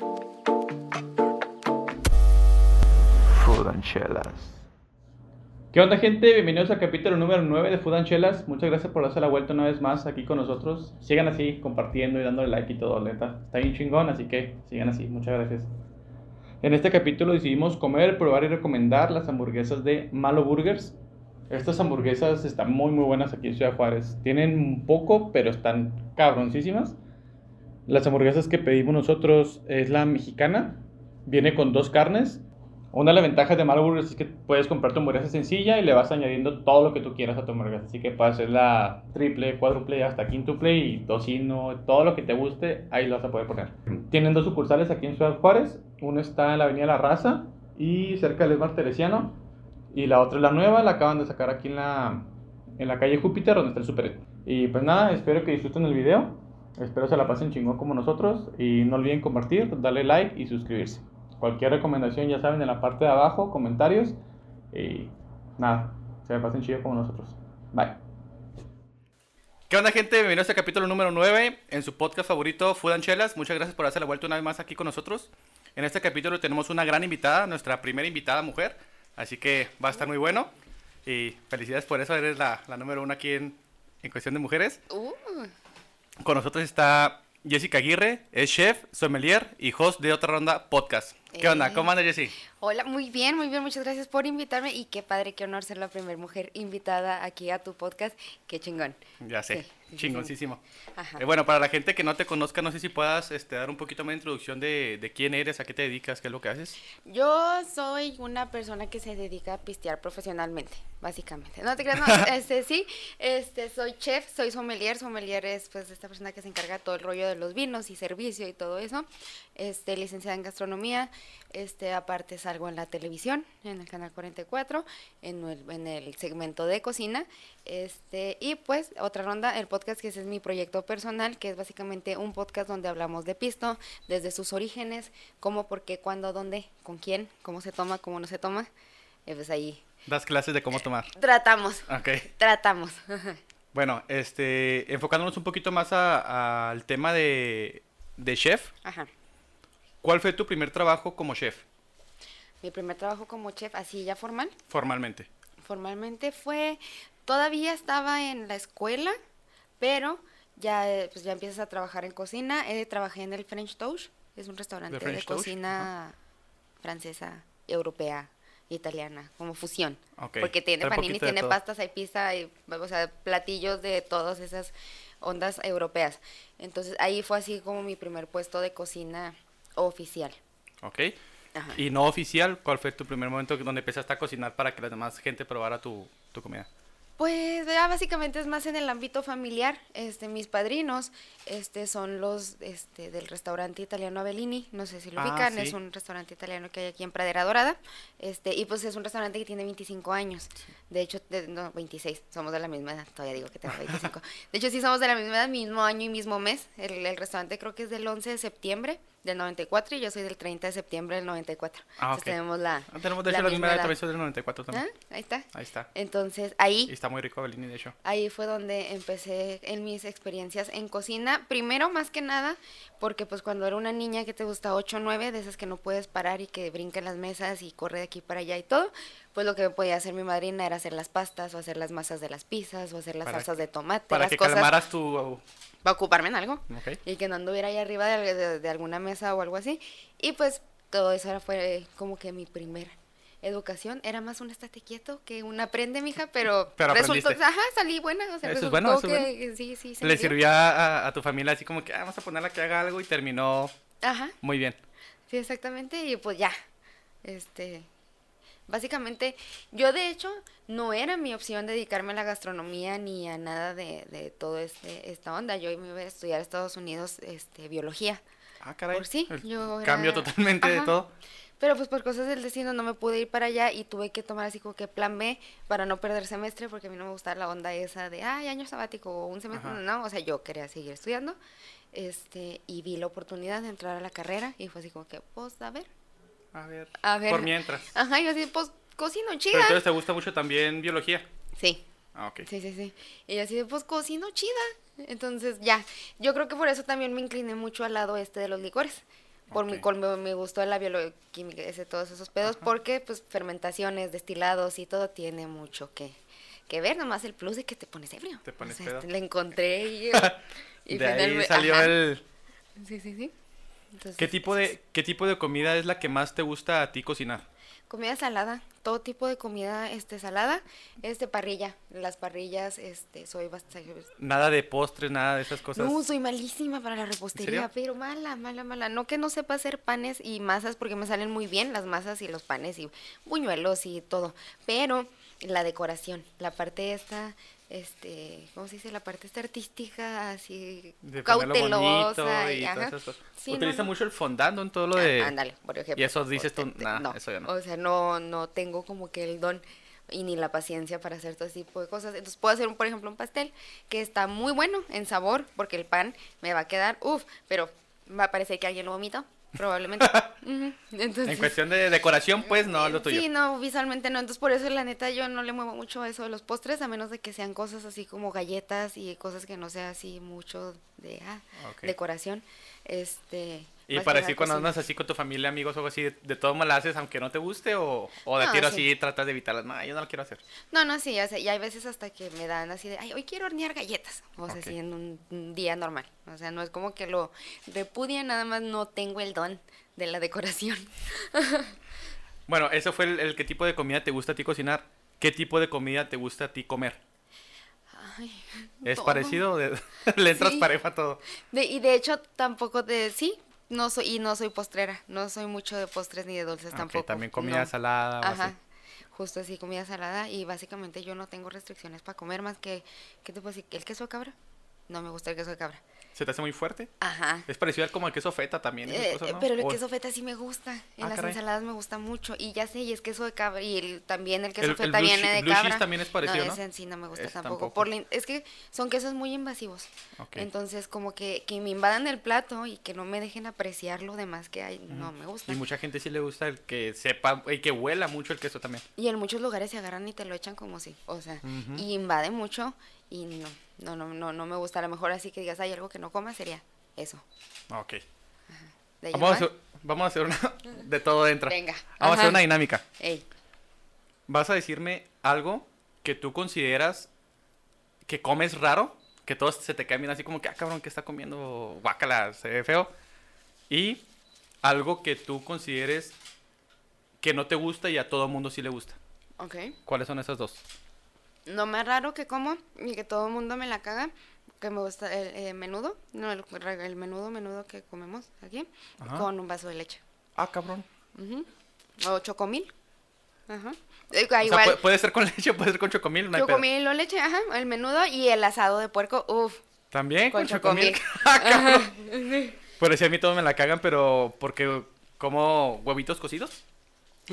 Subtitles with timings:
[0.00, 0.24] And
[5.72, 6.32] ¿Qué onda gente?
[6.34, 9.80] Bienvenidos al capítulo número 9 de and Muchas gracias por darse la vuelta una vez
[9.80, 10.96] más aquí con nosotros.
[10.98, 13.38] Sigan así, compartiendo y dándole like y todo, neta.
[13.44, 15.06] Está bien chingón, así que sigan así.
[15.06, 15.68] Muchas gracias.
[16.62, 20.98] En este capítulo decidimos comer, probar y recomendar las hamburguesas de Malo Burgers.
[21.50, 24.18] Estas hamburguesas están muy muy buenas aquí en Ciudad Juárez.
[24.24, 26.96] Tienen un poco, pero están cabroncísimas.
[27.86, 30.80] Las hamburguesas que pedimos nosotros es la mexicana.
[31.26, 32.42] Viene con dos carnes
[32.96, 35.94] una de las ventajas de Marlboro es que puedes comprar tu hamburguesa sencilla y le
[35.94, 37.86] vas añadiendo todo lo que tú quieras a tu hamburguesa.
[37.86, 42.34] Así que puedes hacer la triple, cuádruple, hasta quintuple y tocino, todo lo que te
[42.34, 43.70] guste, ahí lo vas a poder poner.
[44.10, 45.82] Tienen dos sucursales aquí en Ciudad Juárez.
[46.02, 47.46] Uno está en la Avenida La Raza
[47.76, 49.32] y cerca del Esmar Teresiano.
[49.92, 52.22] Y la otra es la nueva, la acaban de sacar aquí en la,
[52.78, 54.20] en la calle Júpiter, donde está el Super.
[54.46, 56.43] Y pues nada, espero que disfruten el video.
[56.80, 58.50] Espero se la pasen chingón como nosotros.
[58.58, 61.00] Y no olviden compartir, darle like y suscribirse.
[61.38, 64.14] Cualquier recomendación, ya saben, en la parte de abajo, comentarios.
[64.72, 65.08] Y
[65.58, 65.92] nada,
[66.26, 67.28] se me pasen chido como nosotros.
[67.72, 67.94] Bye.
[69.68, 70.16] ¿Qué onda, gente?
[70.16, 73.36] Bienvenidos a este capítulo número 9 en su podcast favorito, Food and Chelas.
[73.36, 75.30] Muchas gracias por hacer la vuelta una vez más aquí con nosotros.
[75.76, 78.76] En este capítulo tenemos una gran invitada, nuestra primera invitada mujer.
[79.16, 80.48] Así que va a estar muy bueno.
[81.06, 83.54] Y felicidades por eso, eres la, la número uno aquí en,
[84.02, 84.80] en cuestión de mujeres.
[84.90, 85.12] Uh.
[86.22, 91.16] Con nosotros está Jessica Aguirre, es chef, sommelier y host de Otra Ronda Podcast.
[91.32, 91.74] ¿Qué onda?
[91.74, 92.30] ¿Cómo anda, Jessy?
[92.60, 93.62] Hola, muy bien, muy bien.
[93.62, 97.50] Muchas gracias por invitarme y qué padre, qué honor ser la primera mujer invitada aquí
[97.50, 98.16] a tu podcast.
[98.46, 98.94] Qué chingón.
[99.26, 100.60] Ya sé, chingoncísimo.
[101.18, 103.70] Eh, bueno, para la gente que no te conozca, no sé si puedas este, dar
[103.70, 106.32] un poquito más de introducción de, de, quién eres, a qué te dedicas, qué es
[106.32, 106.76] lo que haces.
[107.04, 111.62] Yo soy una persona que se dedica a pistear profesionalmente, básicamente.
[111.62, 112.86] No te creas, no, este, sí,
[113.18, 114.98] este, soy chef, soy sommelier.
[114.98, 117.90] Sommelier es pues esta persona que se encarga de todo el rollo de los vinos
[117.90, 119.04] y servicio y todo eso.
[119.54, 121.10] Este, licenciada en gastronomía.
[121.52, 124.84] Este, aparte salgo en la televisión, en el canal 44,
[125.22, 127.26] en el, en el segmento de cocina.
[127.64, 131.56] Este, y pues otra ronda, el podcast que ese es mi proyecto personal, que es
[131.56, 136.66] básicamente un podcast donde hablamos de pisto, desde sus orígenes, cómo, por qué, cuándo, dónde,
[136.82, 138.66] con quién, cómo se toma, cómo no se toma.
[139.26, 139.82] Y pues ahí.
[140.06, 141.06] Das clases de cómo tomar.
[141.18, 141.82] Tratamos.
[141.88, 142.08] Ok.
[142.36, 142.92] Tratamos.
[143.72, 147.82] bueno, este, enfocándonos un poquito más al tema de,
[148.18, 148.72] de chef.
[148.82, 149.06] Ajá.
[150.02, 151.62] ¿Cuál fue tu primer trabajo como chef?
[152.62, 154.50] Mi primer trabajo como chef, así ya formal.
[154.68, 155.26] Formalmente.
[155.66, 156.78] Formalmente fue,
[157.24, 159.12] todavía estaba en la escuela,
[159.78, 160.18] pero
[160.56, 162.70] ya, pues ya empiezas a trabajar en cocina.
[162.70, 166.14] Eh, trabajé en el French Touch, es un restaurante de cocina
[166.80, 168.28] francesa, europea,
[168.68, 169.96] italiana, como fusión.
[170.40, 174.72] Porque tiene panini, tiene pastas, hay pizza, hay, o sea, platillos de todas esas
[175.20, 176.20] ondas europeas.
[176.58, 179.34] Entonces ahí fue así como mi primer puesto de cocina
[179.76, 180.32] Oficial.
[180.82, 181.00] Ok.
[181.76, 184.88] Y no oficial, ¿cuál fue tu primer momento donde empezaste a cocinar para que la
[184.88, 186.66] demás gente probara tu, tu comida?
[187.16, 189.78] Pues ya básicamente es más en el ámbito familiar.
[189.94, 191.12] Este, mis padrinos,
[191.46, 194.68] este, son los, este, del restaurante italiano Avellini.
[194.72, 195.56] No sé si lo ah, ubican.
[195.58, 197.76] Es un restaurante italiano que hay aquí en Pradera Dorada.
[198.18, 200.48] Este, y pues es un restaurante que tiene 25 años.
[200.90, 202.20] De hecho, no, 26.
[202.30, 203.06] Somos de la misma edad.
[203.14, 204.20] Todavía digo que tengo 25.
[204.50, 206.66] de hecho, sí somos de la misma edad, mismo año y mismo mes.
[206.76, 210.22] El, el restaurante creo que es del 11 de septiembre del 94 y yo soy
[210.22, 211.82] del 30 de septiembre del 94.
[211.98, 212.76] Ah, Entonces tenemos la.
[212.76, 214.86] Ah, tenemos de hecho la, misma edad, también soy del 94 también.
[214.86, 215.14] ¿Ah?
[215.14, 215.44] Ahí está.
[215.54, 215.90] Ahí está.
[215.94, 216.86] Entonces ahí.
[216.88, 217.94] Y está muy rico Belini, de hecho.
[218.04, 221.46] Ahí fue donde empecé en mis experiencias en cocina.
[221.48, 222.56] Primero, más que nada,
[223.00, 225.66] porque pues cuando era una niña que te gusta 8 o 9, de esas que
[225.66, 228.58] no puedes parar y que brinca en las mesas y corre de aquí para allá
[228.58, 228.92] y todo,
[229.34, 232.20] pues lo que podía hacer mi madrina era hacer las pastas o hacer las masas
[232.20, 234.06] de las pizzas o hacer las salsas de tomate.
[234.06, 235.40] Para que calmaras tu
[235.84, 236.60] va a ocuparme en algo.
[237.04, 239.80] Y que no anduviera ahí arriba de, alguna mesa o algo así.
[240.20, 242.88] Y pues todo eso era, fue como que mi primer
[243.42, 244.00] educación.
[244.04, 248.24] Era más un estate quieto que un aprende, mija, pero, pero resultó, ajá, salí buena.
[248.34, 251.52] O sea, eso es bueno, eso que, sí, sí, Le sirvió a, a, tu familia
[251.52, 253.68] así como que, ah, vamos a ponerla que haga algo y terminó
[254.00, 254.30] ajá.
[254.40, 254.74] muy bien.
[255.28, 256.04] Sí, exactamente.
[256.06, 256.52] Y pues ya,
[257.24, 257.82] este,
[258.66, 259.36] Básicamente,
[259.72, 260.30] yo de hecho
[260.68, 265.10] no era mi opción dedicarme a la gastronomía ni a nada de, de todo este,
[265.10, 265.56] esta onda.
[265.56, 268.22] Yo me iba a estudiar a Estados Unidos este, biología.
[268.60, 268.96] Ah, caray.
[268.96, 271.10] Por sí, yo Cambio totalmente de todo.
[271.58, 274.22] Pero pues por cosas del destino no me pude ir para allá y tuve que
[274.22, 275.38] tomar así como que plan B
[275.68, 278.48] para no perder semestre porque a mí no me gustaba la onda esa de, ay,
[278.48, 279.70] año sabático o un semestre.
[279.70, 281.34] No, o sea, yo quería seguir estudiando
[281.92, 285.20] este y vi la oportunidad de entrar a la carrera y fue así como que,
[285.34, 285.86] pues, a ver,
[286.54, 286.88] a ver.
[287.02, 287.30] A ver.
[287.30, 287.82] Por mientras.
[287.94, 289.52] Ajá, y así, pues, cocino chida.
[289.52, 291.24] Pero entonces te gusta mucho también biología.
[291.60, 291.84] Sí.
[292.14, 292.40] Ah, ok.
[292.48, 292.92] Sí, sí, sí.
[293.26, 294.50] Y así de, pues, cocino chida.
[295.08, 295.84] Entonces, ya.
[296.18, 299.02] Yo creo que por eso también me incliné mucho al lado este de los licores.
[299.52, 299.78] Por mi,
[300.22, 305.10] mi gusto de la bioquímica, ese, todos esos pedos, porque pues fermentaciones, destilados y todo
[305.10, 306.12] tiene mucho que,
[306.66, 308.40] que ver, nomás el plus de que te pones ebrio.
[308.42, 309.10] Te pones O sea, pedo.
[309.12, 310.06] le encontré y,
[310.86, 311.84] y de ahí finalmente- salió ajá.
[311.84, 312.22] el...
[312.86, 313.30] Sí, sí, sí.
[313.94, 316.90] Entonces, ¿Qué tipo, de, ¿Qué tipo de comida es la que más te gusta a
[316.90, 317.42] ti cocinar?
[317.86, 320.62] Comida salada, todo tipo de comida este salada,
[321.02, 325.86] este parrilla, las parrillas, este soy bastante Nada de postres, nada de esas cosas.
[325.86, 328.88] No, soy malísima para la repostería, pero mala, mala, mala.
[328.88, 332.20] No que no sepa hacer panes y masas porque me salen muy bien las masas
[332.20, 332.90] y los panes y
[333.26, 334.34] buñuelos y todo,
[334.66, 335.06] pero
[335.40, 337.36] la decoración, la parte esta
[337.74, 338.92] este, ¿cómo se dice?
[338.92, 342.90] La parte esta artística, así de cautelosa y, y, ajá.
[343.36, 343.86] Sí, no, Utiliza no.
[343.86, 345.22] mucho el fondando en todo lo Ah, de...
[345.22, 346.00] Ándale, por ejemplo.
[346.00, 347.50] Y eso dices tú, nah, eso ya no.
[347.50, 349.60] O sea, no, no tengo como que el don
[350.10, 352.14] y ni la paciencia para hacer todo ese tipo de cosas.
[352.14, 353.52] Entonces puedo hacer, un, por ejemplo, un pastel
[353.88, 357.68] que está muy bueno en sabor, porque el pan me va a quedar, uff, pero
[358.08, 359.24] va a parecer que alguien lo vomitó,
[359.56, 360.06] probablemente.
[360.92, 363.20] Entonces, En cuestión de decoración, pues no, lo tuyo.
[363.20, 364.18] Sí, no, visualmente no.
[364.18, 366.82] Entonces, por eso, la neta, yo no le muevo mucho a eso de los postres,
[366.82, 370.20] a menos de que sean cosas así como galletas y cosas que no sea así
[370.20, 371.40] mucho de ah,
[371.70, 371.82] Ok.
[371.82, 372.42] decoración.
[372.84, 373.64] Este.
[373.86, 376.36] Y para así cuando andas así con tu familia, amigos o algo así, de, de
[376.36, 378.72] todo mal haces aunque no te guste o, o de No, tiro sí.
[378.90, 379.64] así tratas de evitarlas.
[379.66, 380.38] No, yo no lo quiero hacer.
[380.72, 383.12] No, no, sí, o sea, y hay veces hasta que me dan así de, ay,
[383.12, 384.22] hoy quiero hornear galletas.
[384.38, 386.06] O sea, así en un, un día normal.
[386.32, 387.30] O sea, no es como que lo
[387.74, 389.60] repudie, nada más no tengo el don
[389.96, 390.78] de la decoración.
[392.46, 394.84] Bueno, eso fue el, el qué tipo de comida te gusta a ti cocinar.
[395.18, 396.94] ¿Qué tipo de comida te gusta a ti comer?
[398.18, 398.30] Ay,
[398.84, 399.06] ¿Es todo.
[399.06, 399.56] parecido?
[399.56, 399.78] de-
[400.16, 400.58] Le entras Sí.
[400.58, 401.20] parejo a todo.
[401.52, 403.34] De, y de hecho, tampoco de, sí,
[403.68, 405.02] no soy, y no soy postrera.
[405.08, 407.04] No soy mucho de postres ni de dulces Ok, tampoco.
[407.04, 407.66] también comida no.
[407.66, 408.44] salada o Ajá.
[408.46, 408.56] así.
[409.10, 410.28] Justo así, comida salada.
[410.28, 412.82] Y básicamente yo no tengo restricciones para comer más que,
[413.22, 413.64] ¿qué te puedo decir?
[413.70, 414.34] ¿El queso de cabra?
[414.88, 415.80] No me gusta el queso de cabra.
[416.14, 416.88] ¿Se te hace muy fuerte?
[417.00, 417.42] Ajá.
[417.48, 418.88] Es parecido al como el queso feta también.
[418.90, 419.40] Eh, cosas, ¿no?
[419.40, 420.72] Pero el O- queso feta sí me gusta.
[420.96, 421.32] En Ah, las caray.
[421.32, 422.36] ensaladas me gusta mucho.
[422.38, 423.60] Y ya sé, y es queso de cabra.
[423.60, 425.76] Y el- también el queso El- el feta blue viene de blue cabra.
[425.78, 426.52] también es parecido, ¿no?
[426.52, 427.54] ese sí no me gusta Ese tampoco.
[427.56, 427.74] tampoco.
[427.74, 429.86] Por la in- es que son quesos muy invasivos.
[430.18, 430.36] Ok.
[430.36, 434.14] Entonces, como que, que me invadan el plato y que no me dejen apreciar lo
[434.14, 435.52] demás que hay, no me gusta.
[435.52, 438.60] Y mucha gente sí le gusta el que sepa y que huela mucho el queso
[438.60, 438.84] también.
[438.96, 441.40] Y en muchos lugares se agarran y te lo echan como si, o sea,
[441.76, 442.72] y invade mucho
[443.10, 444.78] y no, no, no, no, no me gusta.
[444.78, 446.62] A lo mejor así que digas, hay algo que no coma, sería
[446.96, 447.22] eso.
[447.70, 447.94] Ok.
[449.00, 450.38] De ahí Vamos a, hacer, vamos a hacer una...
[450.84, 451.50] De todo entra.
[451.50, 451.74] Venga.
[451.98, 452.82] Vamos a hacer una dinámica.
[453.00, 453.24] Ey,
[454.26, 455.66] Vas a decirme algo
[456.02, 457.08] que tú consideras
[458.06, 460.88] que comes raro, que todos se te caen bien así como que, ah, cabrón, que
[460.88, 462.90] está comiendo guacala, se ve feo.
[463.68, 464.02] Y
[464.62, 466.12] algo que tú consideres
[467.20, 468.94] que no te gusta y a todo mundo sí le gusta.
[469.38, 469.56] ok.
[469.84, 470.54] ¿Cuáles son esas dos?
[471.46, 474.10] Lo más raro que como y que todo el mundo me la caga,
[474.60, 476.42] que me gusta el eh, menudo, no, el,
[476.80, 478.66] el menudo, menudo que comemos aquí,
[478.98, 479.18] Ajá.
[479.18, 480.00] con un vaso de leche.
[480.36, 480.82] Ah, cabrón.
[481.18, 481.44] Ujú.
[482.08, 482.72] O chocomil.
[483.46, 483.72] Ajá.
[484.12, 486.94] Eh, O igual, puede, puede ser con leche, puede ser con chocomil, no chocomil o
[486.94, 489.54] leche, ajá, el menudo y el asado de puerco, uff.
[489.90, 490.94] También con, Con chocomil.
[490.94, 491.02] chocomil.
[491.24, 492.54] Ah, cabrón.
[492.80, 494.82] Pero sí, a mí todo me la cagan, pero porque
[495.18, 496.64] como huevitos cocidos,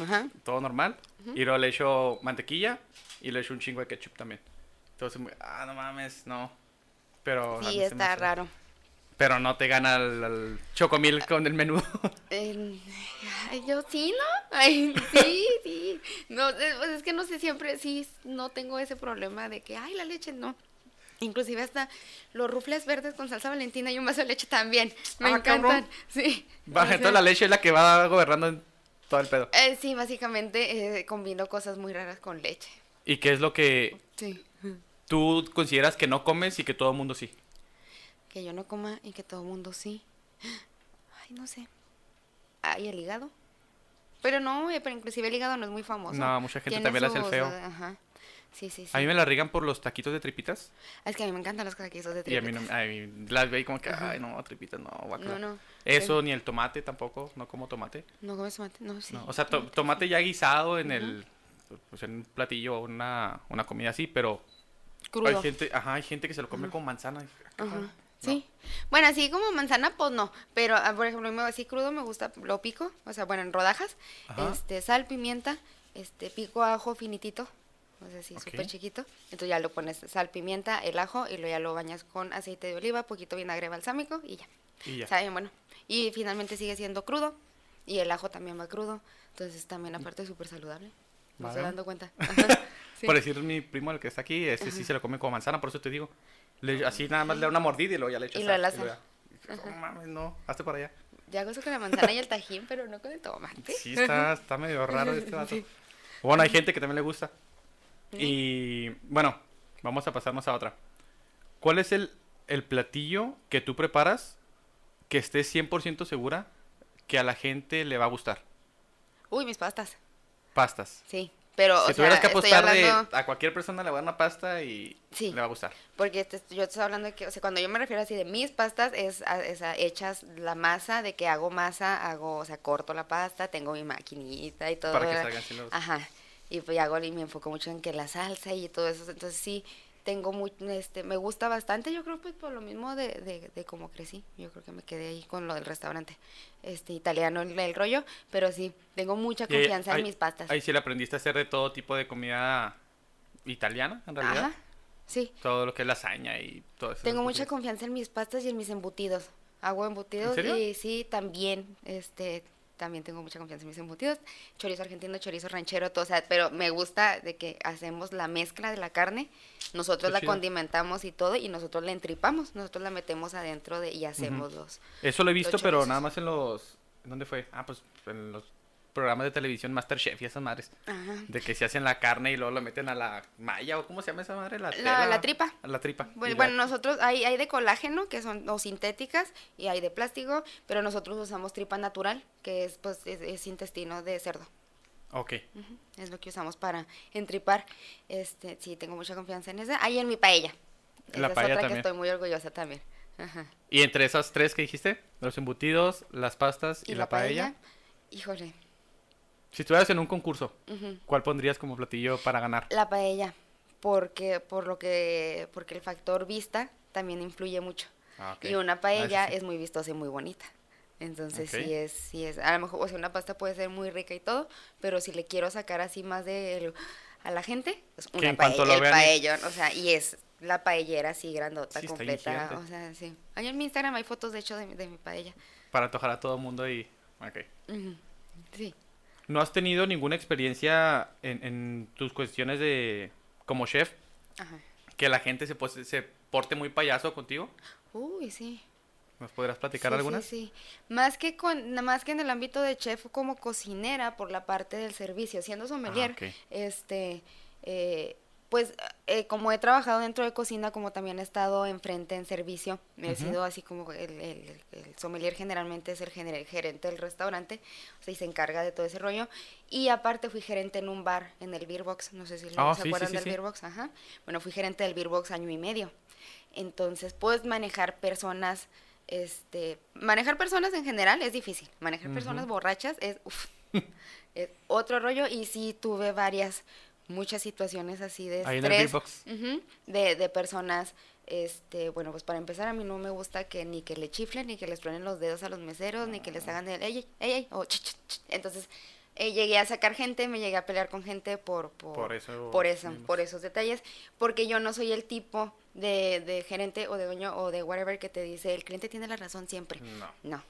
[0.02, 0.28] Ajá.
[0.44, 0.96] todo normal.
[1.34, 2.78] Y luego le echo mantequilla
[3.22, 4.40] y le echo un chingo de ketchup también.
[4.94, 6.52] Entonces, ah, no mames, no.
[7.24, 8.48] Pero Sí, está raro.
[9.18, 11.84] Pero no te gana el, el chocomil con el menudo.
[12.34, 12.80] Eh,
[13.50, 14.58] ay, yo sí, ¿no?
[14.58, 16.02] Ay, sí, sí.
[16.30, 19.94] No, pues es que no sé, siempre sí, no tengo ese problema de que, ay,
[19.96, 20.56] la leche, no.
[21.20, 21.90] Inclusive hasta
[22.32, 24.94] los rufles verdes con salsa valentina y un vaso de leche también.
[25.20, 25.62] Me Ah, encantan.
[25.62, 25.88] cabrón.
[26.08, 26.48] Sí.
[26.72, 28.62] Sea, entonces la leche es la que va gobernando
[29.10, 29.50] todo el pedo.
[29.52, 32.70] eh, sí, básicamente eh, combino cosas muy raras con leche.
[33.06, 34.44] ¿Y qué es lo que Sí.
[35.08, 37.34] tú consideras que no comes y que todo el mundo sí?
[38.30, 40.02] Que yo no coma y que todo el mundo sí.
[40.44, 41.68] Ay, no sé.
[42.62, 43.30] Ay, el hígado.
[44.22, 46.20] Pero no, eh, pero inclusive el hígado no es muy famoso.
[46.20, 47.48] No, mucha gente también le hace el feo.
[47.52, 47.96] eh, Ajá.
[48.54, 48.92] Sí, sí, sí.
[48.94, 50.72] A mí me la rigan por los taquitos de tripitas.
[51.06, 52.70] Es que a mí me encantan los caquitos de Y a mí tripitas.
[52.70, 55.40] no, ay, las veo y como que, ay, no, tripitas, no, guacala.
[55.40, 55.60] No, no.
[55.86, 58.04] Eso, ni el tomate tampoco, no como tomate.
[58.20, 58.76] ¿No comes tomate?
[58.82, 59.14] No, sí.
[59.14, 61.26] No, o sea, to- tomate ya guisado en el,
[61.90, 64.42] pues en un platillo o una, una comida así, pero
[65.10, 65.28] Crudo.
[65.28, 67.26] hay gente, ajá, hay gente que se lo come con manzana.
[67.58, 67.66] Ajá.
[67.66, 68.02] No.
[68.20, 68.46] Sí.
[68.92, 70.32] Bueno, así como manzana, pues no.
[70.54, 73.52] Pero, ah, por ejemplo, mí así crudo me gusta, lo pico, o sea, bueno, en
[73.52, 73.98] rodajas.
[74.28, 74.52] Ajá.
[74.52, 75.58] Este, sal, pimienta,
[75.96, 77.48] este, pico ajo finitito,
[78.00, 78.44] o sea, así, Ok.
[78.44, 79.06] súper chiquito.
[79.26, 82.68] Entonces ya lo pones sal, pimienta, el ajo, y luego ya lo bañas con aceite
[82.68, 84.46] de oliva, poquito vinagre balsámico, y ya.
[84.86, 85.20] Y ya.
[85.20, 85.50] Bien bueno.
[85.88, 87.34] Y finalmente sigue siendo crudo,
[87.88, 89.02] y el ajo también va crudo.
[89.32, 90.92] Entonces también aparte es súper saludable.
[91.42, 92.12] Me estoy dando cuenta.
[92.20, 92.60] Ajá.
[93.00, 93.06] Sí.
[93.08, 95.60] Por decir mi primo, el que está aquí, ese sí se lo come con manzana,
[95.60, 96.10] por eso te digo.
[96.62, 98.50] Le- así nada más le da una mordida y luego ya le echas Y lo
[98.52, 98.78] sal, enlaza.
[98.78, 98.96] luego
[99.48, 100.92] ya- No mames, no, hazte para allá.
[101.28, 103.74] Ya eso con la manzana y el tajín, pero no con el tomate.
[103.74, 105.48] Sí, está, está medio raro este vato.
[105.50, 105.66] Sí.
[106.22, 107.32] Bueno, hay gente que también le gusta.
[108.12, 109.36] Y bueno,
[109.82, 110.76] vamos a pasarnos a otra.
[111.60, 112.12] ¿Cuál es el,
[112.48, 114.38] el platillo que tú preparas
[115.10, 116.48] que estés 100% segura
[117.08, 118.44] que a la gente le va a gustar?
[119.30, 119.98] Uy, mis pastas.
[120.54, 121.02] Pastas.
[121.08, 121.32] Sí.
[121.56, 124.02] Pero, si o sea, tuvieras que apostar de- hablando- a cualquier persona le va a
[124.02, 125.32] dar una pasta y Sí.
[125.32, 125.74] le va a gustar.
[125.98, 128.16] Porque te- yo te estoy hablando de que, o sea, cuando yo me refiero así
[128.16, 132.38] de mis pastas, es, a- es a- hechas la masa, de que hago masa, hago,
[132.38, 134.94] o sea, corto la pasta, tengo mi maquinita y todo.
[134.94, 136.08] Para que salgan así los- Ajá.
[136.50, 139.10] Y pues hago y me enfoco mucho en que la salsa y todo eso.
[139.12, 139.64] Entonces sí,
[140.04, 143.66] tengo muy, este, me gusta bastante, yo creo pues por lo mismo de, de, de
[143.66, 144.24] cómo crecí.
[144.38, 146.18] Yo creo que me quedé ahí con lo del restaurante,
[146.64, 148.04] este, italiano, el, el rollo.
[148.32, 150.50] Pero sí, tengo mucha confianza ahí- en mis pastas.
[150.50, 152.76] Ahí sí le aprendiste a hacer de todo tipo de comida
[153.46, 154.46] italiana, en realidad.
[154.46, 154.56] Ajá.
[155.08, 155.32] Sí.
[155.42, 157.04] Todo lo que es lasaña y todo eso.
[157.04, 159.30] Tengo mucha confianza en mis pastas y en mis embutidos.
[159.62, 160.56] Hago embutidos serio?
[160.58, 162.44] y sí, también, este,
[162.82, 164.18] también tengo mucha confianza en mis embutidos.
[164.58, 168.72] Chorizo argentino, chorizo ranchero, todo, o sea, pero me gusta de que hacemos la mezcla
[168.72, 169.30] de la carne,
[169.74, 170.32] nosotros Qué la chido.
[170.32, 174.80] condimentamos y todo y nosotros la entripamos, nosotros la metemos adentro de y hacemos los.
[175.04, 176.76] Eso lo he visto, pero nada más en los...
[177.04, 177.46] ¿Dónde fue?
[177.52, 178.46] Ah, pues en los
[178.94, 180.72] programas de televisión Masterchef y esas madres.
[180.86, 181.16] Ajá.
[181.28, 184.02] De que se hacen la carne y luego lo meten a la malla o ¿cómo
[184.02, 184.60] se llama esa madre?
[184.60, 185.06] La, La- tela.
[185.08, 185.54] la tripa.
[185.64, 186.10] A la tripa.
[186.16, 190.44] Bueno, la- nosotros hay, hay de colágeno, que son o sintéticas, y hay de plástico,
[190.68, 194.46] pero nosotros usamos tripa natural, que es pues es, es intestino de cerdo.
[195.14, 195.34] Ok.
[195.98, 197.66] Es lo que usamos para entripar.
[198.10, 199.84] Este, sí, tengo mucha confianza en esa.
[199.84, 200.54] Ahí en mi paella.
[201.14, 201.70] La Esa es paella otra también.
[201.70, 202.82] que estoy muy orgullosa también.
[203.18, 203.46] Ajá.
[203.70, 207.56] Y entre esas tres que dijiste, los embutidos, las pastas y, la, paella,
[208.10, 208.54] híjole.
[209.52, 210.54] Si estuvieras en un concurso,
[211.06, 212.68] ¿cuál pondrías como platillo para ganar?
[212.70, 213.34] La paella,
[213.80, 217.88] porque por lo que porque el factor vista también influye mucho.
[218.20, 218.38] Ah.
[218.42, 219.36] Y una Ah, paella sí.
[219.36, 220.46] es muy vistosa y muy bonita.
[221.00, 223.90] Entonces sí es, sí es, a lo mejor, o sea, una pasta puede ser muy
[223.90, 224.48] rica y todo,
[224.80, 226.74] pero si le quiero sacar así más de el-
[227.24, 229.90] a la gente, pues una en paella, lo el vean y- paellón, o sea, y
[229.94, 233.16] es la paellera así grandota, Sí, completa, o sea, sí.
[233.36, 235.34] Ahí en mi Instagram hay fotos de hecho de, mi- de mi paella.
[235.72, 236.88] Para antojar a todo el mundo y...
[237.20, 237.40] Ok.
[238.54, 238.74] Sí.
[239.32, 243.12] ¿No has tenido ninguna experiencia en, en tus cuestiones de...
[243.46, 243.92] como chef?
[244.38, 244.60] Ajá.
[244.98, 247.50] Que la gente se, pues, se porte muy payaso contigo?
[247.94, 248.62] Uy, sí.
[249.20, 250.26] ¿Nos podrás platicar Sí, algunas?
[250.26, 250.94] Sí, sí.
[250.94, 254.78] Más que con, más que en el ámbito de chef como cocinera por la parte
[254.78, 256.24] del servicio, siendo sommelier, ok.
[256.50, 257.22] este,
[257.64, 258.16] eh,
[258.52, 258.74] pues
[259.08, 263.14] eh, como he trabajado dentro de cocina, como también he estado enfrente en servicio, he
[263.14, 263.16] Ujú.
[263.16, 267.62] sido así como el, el, el sommelier generalmente es el gener- gerente del restaurante,
[268.00, 269.30] o sea, y se encarga de todo ese rollo.
[269.70, 272.74] Y aparte fui gerente en un bar, en el Beer Box, no sé si Ah,
[272.76, 273.24] se sí, acuerdan sí, del.
[273.24, 273.90] Beer Box, ajá.
[274.26, 275.90] Bueno, fui gerente del Beer Box año y medio.
[276.54, 278.68] Entonces, puedes manejar personas,
[279.08, 281.70] este, manejar personas en general es difícil.
[281.80, 283.46] Manejar personas borrachas es, uf,
[284.36, 286.64] es otro rollo y sí tuve varias,
[287.08, 288.92] muchas situaciones así de Ahí en el estrés.
[288.92, 289.24] beatbox.
[289.28, 290.94] ujú, de, de personas,
[291.28, 294.48] este, bueno, pues para empezar a mí no me gusta que ni que le chiflen,
[294.48, 296.98] ni que les truenen los dedos a los meseros, ni que les hagan el, ey,
[296.98, 298.20] ey, ey, ey", o ch, ch, ch.
[298.30, 298.68] entonces
[299.16, 302.50] eh, llegué a sacar gente, me llegué a pelear con gente por, por, Por eso
[302.52, 303.08] por eso, mismos.
[303.08, 303.82] por esos detalles,
[304.18, 308.00] porque yo no soy el tipo de, de gerente o de dueño o de whatever
[308.00, 309.80] que te dice el cliente tiene la razón siempre.
[309.82, 310.08] No.
[310.24, 310.44] No.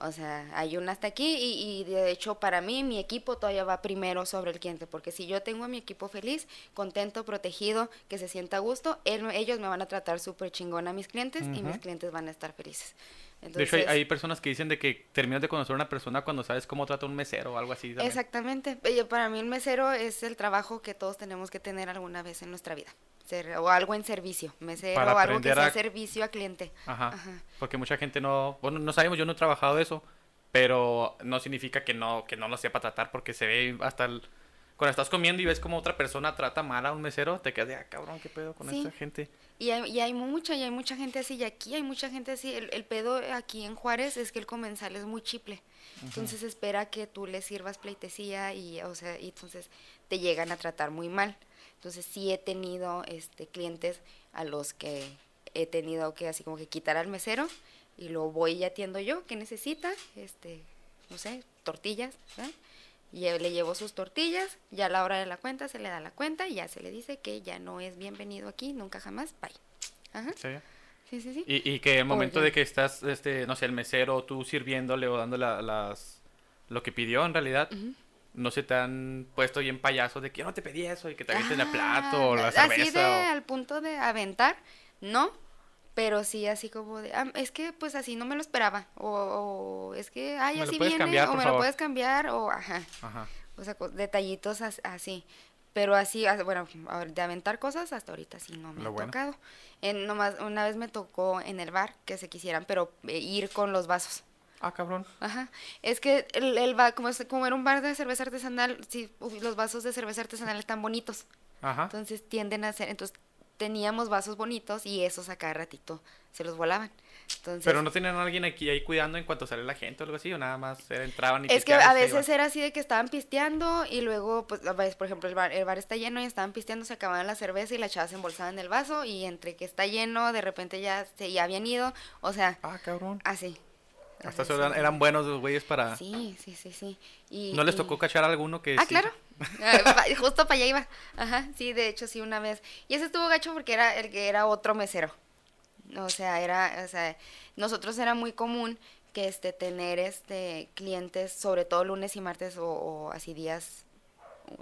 [0.00, 3.64] O sea, hay una hasta aquí y, y de hecho para mí mi equipo todavía
[3.64, 7.88] va primero sobre el cliente, porque si yo tengo a mi equipo feliz, contento, protegido,
[8.08, 11.08] que se sienta a gusto, él- ellos me van a tratar súper chingón a mis
[11.08, 12.94] clientes y mis clientes van a estar felices.
[13.40, 15.88] De hecho, hay, Entonces, hay personas que dicen de que terminas de conocer a una
[15.88, 17.88] persona cuando sabes cómo trata un mesero o algo así.
[17.88, 18.06] también.
[18.08, 18.78] Exactamente.
[19.08, 22.50] Para mí el mesero es el trabajo que todos tenemos que tener alguna vez en
[22.50, 22.90] nuestra vida.
[23.24, 24.54] Ser, o algo en servicio.
[24.60, 26.70] Mesero Para o algo que sea a- servicio a cliente.
[26.86, 27.08] Ajá.
[27.08, 27.42] Ajá.
[27.58, 30.02] Porque mucha gente no, bueno, no sabemos, yo no he trabajado eso,
[30.52, 34.22] pero no significa que no, que no lo sepa tratar porque se ve hasta el,
[34.76, 37.68] cuando estás comiendo y ves como otra persona trata mal a un mesero, te quedas
[37.68, 38.78] de, ah, cabrón, qué pedo con Sí.
[38.78, 39.28] esta gente.
[39.58, 42.32] Y hay, y hay mucha, y hay mucha gente así, y aquí hay mucha gente
[42.32, 42.52] así.
[42.54, 45.62] El, el pedo aquí en Juárez es que el comensal es muy chiple.
[46.02, 49.70] Entonces espera que tú le sirvas pleitesía y, o sea, y entonces
[50.08, 51.36] te llegan a tratar muy mal.
[51.84, 54.00] Entonces sí he tenido este clientes
[54.32, 55.06] a los que
[55.52, 57.46] he tenido que así como que quitar al mesero
[57.98, 59.92] y lo voy y atiendo yo, que necesita?
[60.16, 60.62] Este,
[61.10, 62.50] no sé, tortillas, ¿verdad?
[63.12, 66.00] Y le llevo sus tortillas, ya a la hora de la cuenta se le da
[66.00, 69.34] la cuenta y ya se le dice que ya no es bienvenido aquí, nunca jamás,
[69.42, 69.50] bye.
[70.14, 70.48] Ajá, ¿Sí?
[71.10, 71.44] sí, sí, sí.
[71.46, 72.46] Y, y que el momento Oye.
[72.46, 76.22] de que estás, este, no sé, el mesero, tú sirviéndole o dando la- las,
[76.70, 77.92] lo que pidió en realidad, Ujú.
[78.34, 81.14] No se te han puesto bien payasos de que yo no te pedí eso y
[81.14, 82.98] que te avienten el Ah, plato o la Así cerveza.
[82.98, 84.56] de o- al punto de aventar,
[85.00, 85.30] no,
[85.94, 88.88] Pero sí, así como de, "Ah, es que pues así no me lo esperaba.
[88.96, 89.10] O,
[89.90, 91.52] o es que, ay, ¿Me lo así viene, cambiar, o me favor?
[91.52, 92.82] lo puedes cambiar, o ajá.
[93.00, 93.28] Ajá.
[93.56, 95.24] O sea, detallitos as- así.
[95.72, 96.66] Pero así, as- bueno,
[97.06, 99.06] de aventar cosas hasta ahorita sí no me Lo ha bueno.
[99.12, 99.36] tocado.
[99.82, 103.50] En, nomás, una vez me tocó en el bar que se quisieran, pero eh, ir
[103.50, 104.24] con los vasos.
[104.66, 105.06] Ah, cabrón.
[105.20, 105.50] Ajá.
[105.82, 109.10] Es que el, el bar, como, es- como era un bar de cerveza artesanal, sí,
[109.42, 111.26] los vasos de cerveza artesanal están bonitos.
[111.60, 111.84] Ajá.
[111.84, 113.16] Entonces tienden a ser, entonces
[113.58, 116.02] teníamos vasos bonitos y esos a cada ratito
[116.32, 116.90] se los volaban.
[117.36, 120.04] Entonces, Pero no tenían a alguien aquí ahí cuidando en cuanto sale la gente o
[120.04, 122.80] algo así, o nada más entraban y Es que a veces era así de que
[122.80, 126.20] estaban pisteando y luego, pues, a veces, por ejemplo, el bar, el bar está lleno
[126.20, 129.04] y estaban pisteando, se acababan la cerveza y la chava se embolsaba en el vaso
[129.04, 132.78] y entre que está lleno, de repente ya se ya habían ido, o sea, Ah,
[132.84, 133.20] cabrón.
[133.24, 133.56] así.
[134.28, 135.96] Hasta eso eran, buenos los güeyes para...
[135.96, 136.98] Sí, sí, sí, sí.
[137.30, 138.88] Y, ¿No les y- tocó cachar a alguno que Ah, sí?
[138.88, 139.10] claro.
[139.62, 140.88] Ah, Justo para allá iba.
[141.16, 142.62] Ajá, sí, de hecho sí una vez.
[142.88, 145.10] Y ese estuvo gacho porque era el que era otro mesero.
[145.98, 147.16] O sea, era, o sea,
[147.56, 148.78] nosotros era muy común
[149.12, 153.84] que este tener este clientes, sobre todo lunes y martes o, o así días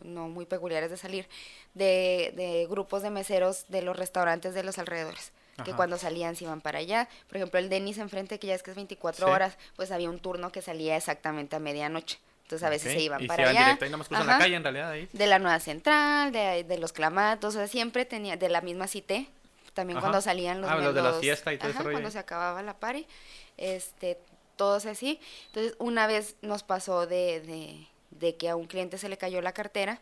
[0.03, 1.29] no muy peculiares de salir,
[1.75, 5.33] de, de grupos de meseros de los restaurantes de los alrededores.
[5.65, 7.09] Que cuando salían se iban para allá.
[7.29, 9.33] Por ejemplo, el Denis enfrente, que ya es que es 24 Sí.
[9.33, 12.19] horas, pues había un turno que salía exactamente a medianoche.
[12.45, 13.75] Entonces a veces se iban y para se allá.
[13.77, 15.09] directo cruzan la calle en realidad ahí.
[15.13, 18.89] de la nueva central, de, de los clamatos, o sea, siempre tenía, de la misma
[18.89, 19.27] cité,
[19.75, 20.07] también Ajá.
[20.09, 22.19] cuando salían los Ah, los de la fiesta y todo ese ajá, rollo cuando se
[22.19, 23.07] acababa la party,
[23.57, 24.19] este,
[24.57, 25.21] todos así.
[25.47, 29.41] Entonces, una vez nos pasó de, de, de que a un cliente se le cayó
[29.41, 30.01] la cartera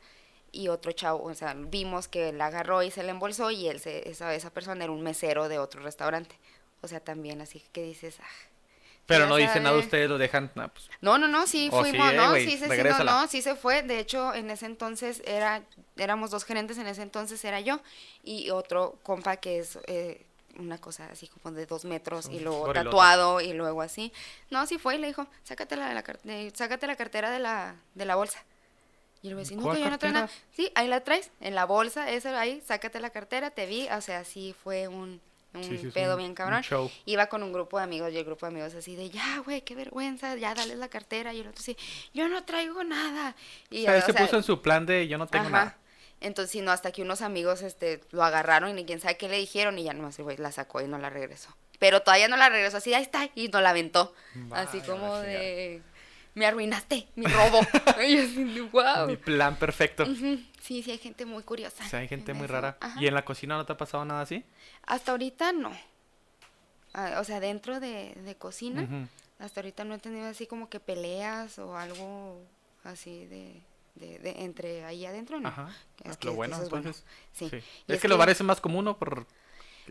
[0.52, 3.80] y otro chavo, o sea, vimos que la agarró y se la embolsó y él,
[3.80, 6.36] se, esa, esa persona era un mesero de otro restaurante.
[6.82, 8.48] O sea, también así que dices, ah,
[9.06, 9.84] Pero no dicen nada, sabe.
[9.84, 10.50] ustedes lo dejan...
[10.54, 12.82] nah, pues, no, no, no, sí O sí, fuimos, eh, no, güey, sí, se, sí,
[12.82, 13.82] no, no, sí se fue.
[13.82, 15.62] De hecho, en ese entonces era,
[15.96, 17.80] éramos dos gerentes, en ese entonces era yo
[18.24, 20.24] y otro compa que es eh,
[20.58, 24.12] una cosa así como de dos metros y luego tatuado y luego así.
[24.50, 27.76] No, sí fue y le dijo, sácate la, la, eh, sácate la cartera de la,
[27.94, 28.42] de la bolsa.
[29.22, 30.30] Y el vecino, ¿Cuál que yo no traigo nada.
[30.52, 34.00] Sí, ahí la traes, en la bolsa, esa ahí, sácate la cartera, te vi, o
[34.00, 35.20] sea, sí fue un,
[35.52, 36.62] un Sí, sí, es pedo un- bien cabrón.
[36.62, 36.90] show.
[37.04, 39.60] Iba con un grupo de amigos y el grupo de amigos así de, ya, güey,
[39.62, 41.34] qué vergüenza, ya dale la cartera.
[41.34, 41.76] Y el otro así,
[42.14, 43.36] yo no traigo nada.
[43.68, 45.44] Y o sea, él o se sea, puso en su plan de yo no tengo
[45.48, 45.52] ajá.
[45.52, 45.76] nada.
[46.22, 49.28] Entonces, sí, no, hasta que unos amigos este, lo agarraron y ni quién sabe qué
[49.28, 51.54] le dijeron y ya nomás el güey la sacó y no la regresó.
[51.78, 54.14] Pero todavía no la regresó, así, ahí está, y no la aventó.
[54.52, 55.80] así como de,
[56.34, 57.60] me arruinaste, mi robo.
[58.06, 59.06] y así wow.
[59.06, 60.04] Mi plan perfecto.
[60.06, 61.84] Sí, sí, hay gente muy curiosa.
[61.84, 62.54] O sea, hay gente en muy eso.
[62.54, 62.76] rara.
[62.80, 63.00] Ajá.
[63.00, 64.44] ¿Y en la cocina no te ha pasado nada así?
[64.86, 65.72] Hasta ahorita no.
[66.92, 68.86] Ah, o sea, dentro de, de cocina,
[69.38, 72.40] hasta ahorita no he tenido así como que peleas o algo
[72.84, 73.60] así de,
[73.94, 75.48] de, de entre ahí adentro, ¿no?
[75.48, 75.68] Ajá.
[76.04, 76.88] Es Ah, que lo bueno, es bueno.
[76.88, 77.04] entonces.
[77.32, 77.48] Sí.
[77.48, 77.56] sí.
[77.56, 77.64] Es,
[77.96, 78.98] es que los que- bares es más común, ¿no?
[78.98, 79.26] Por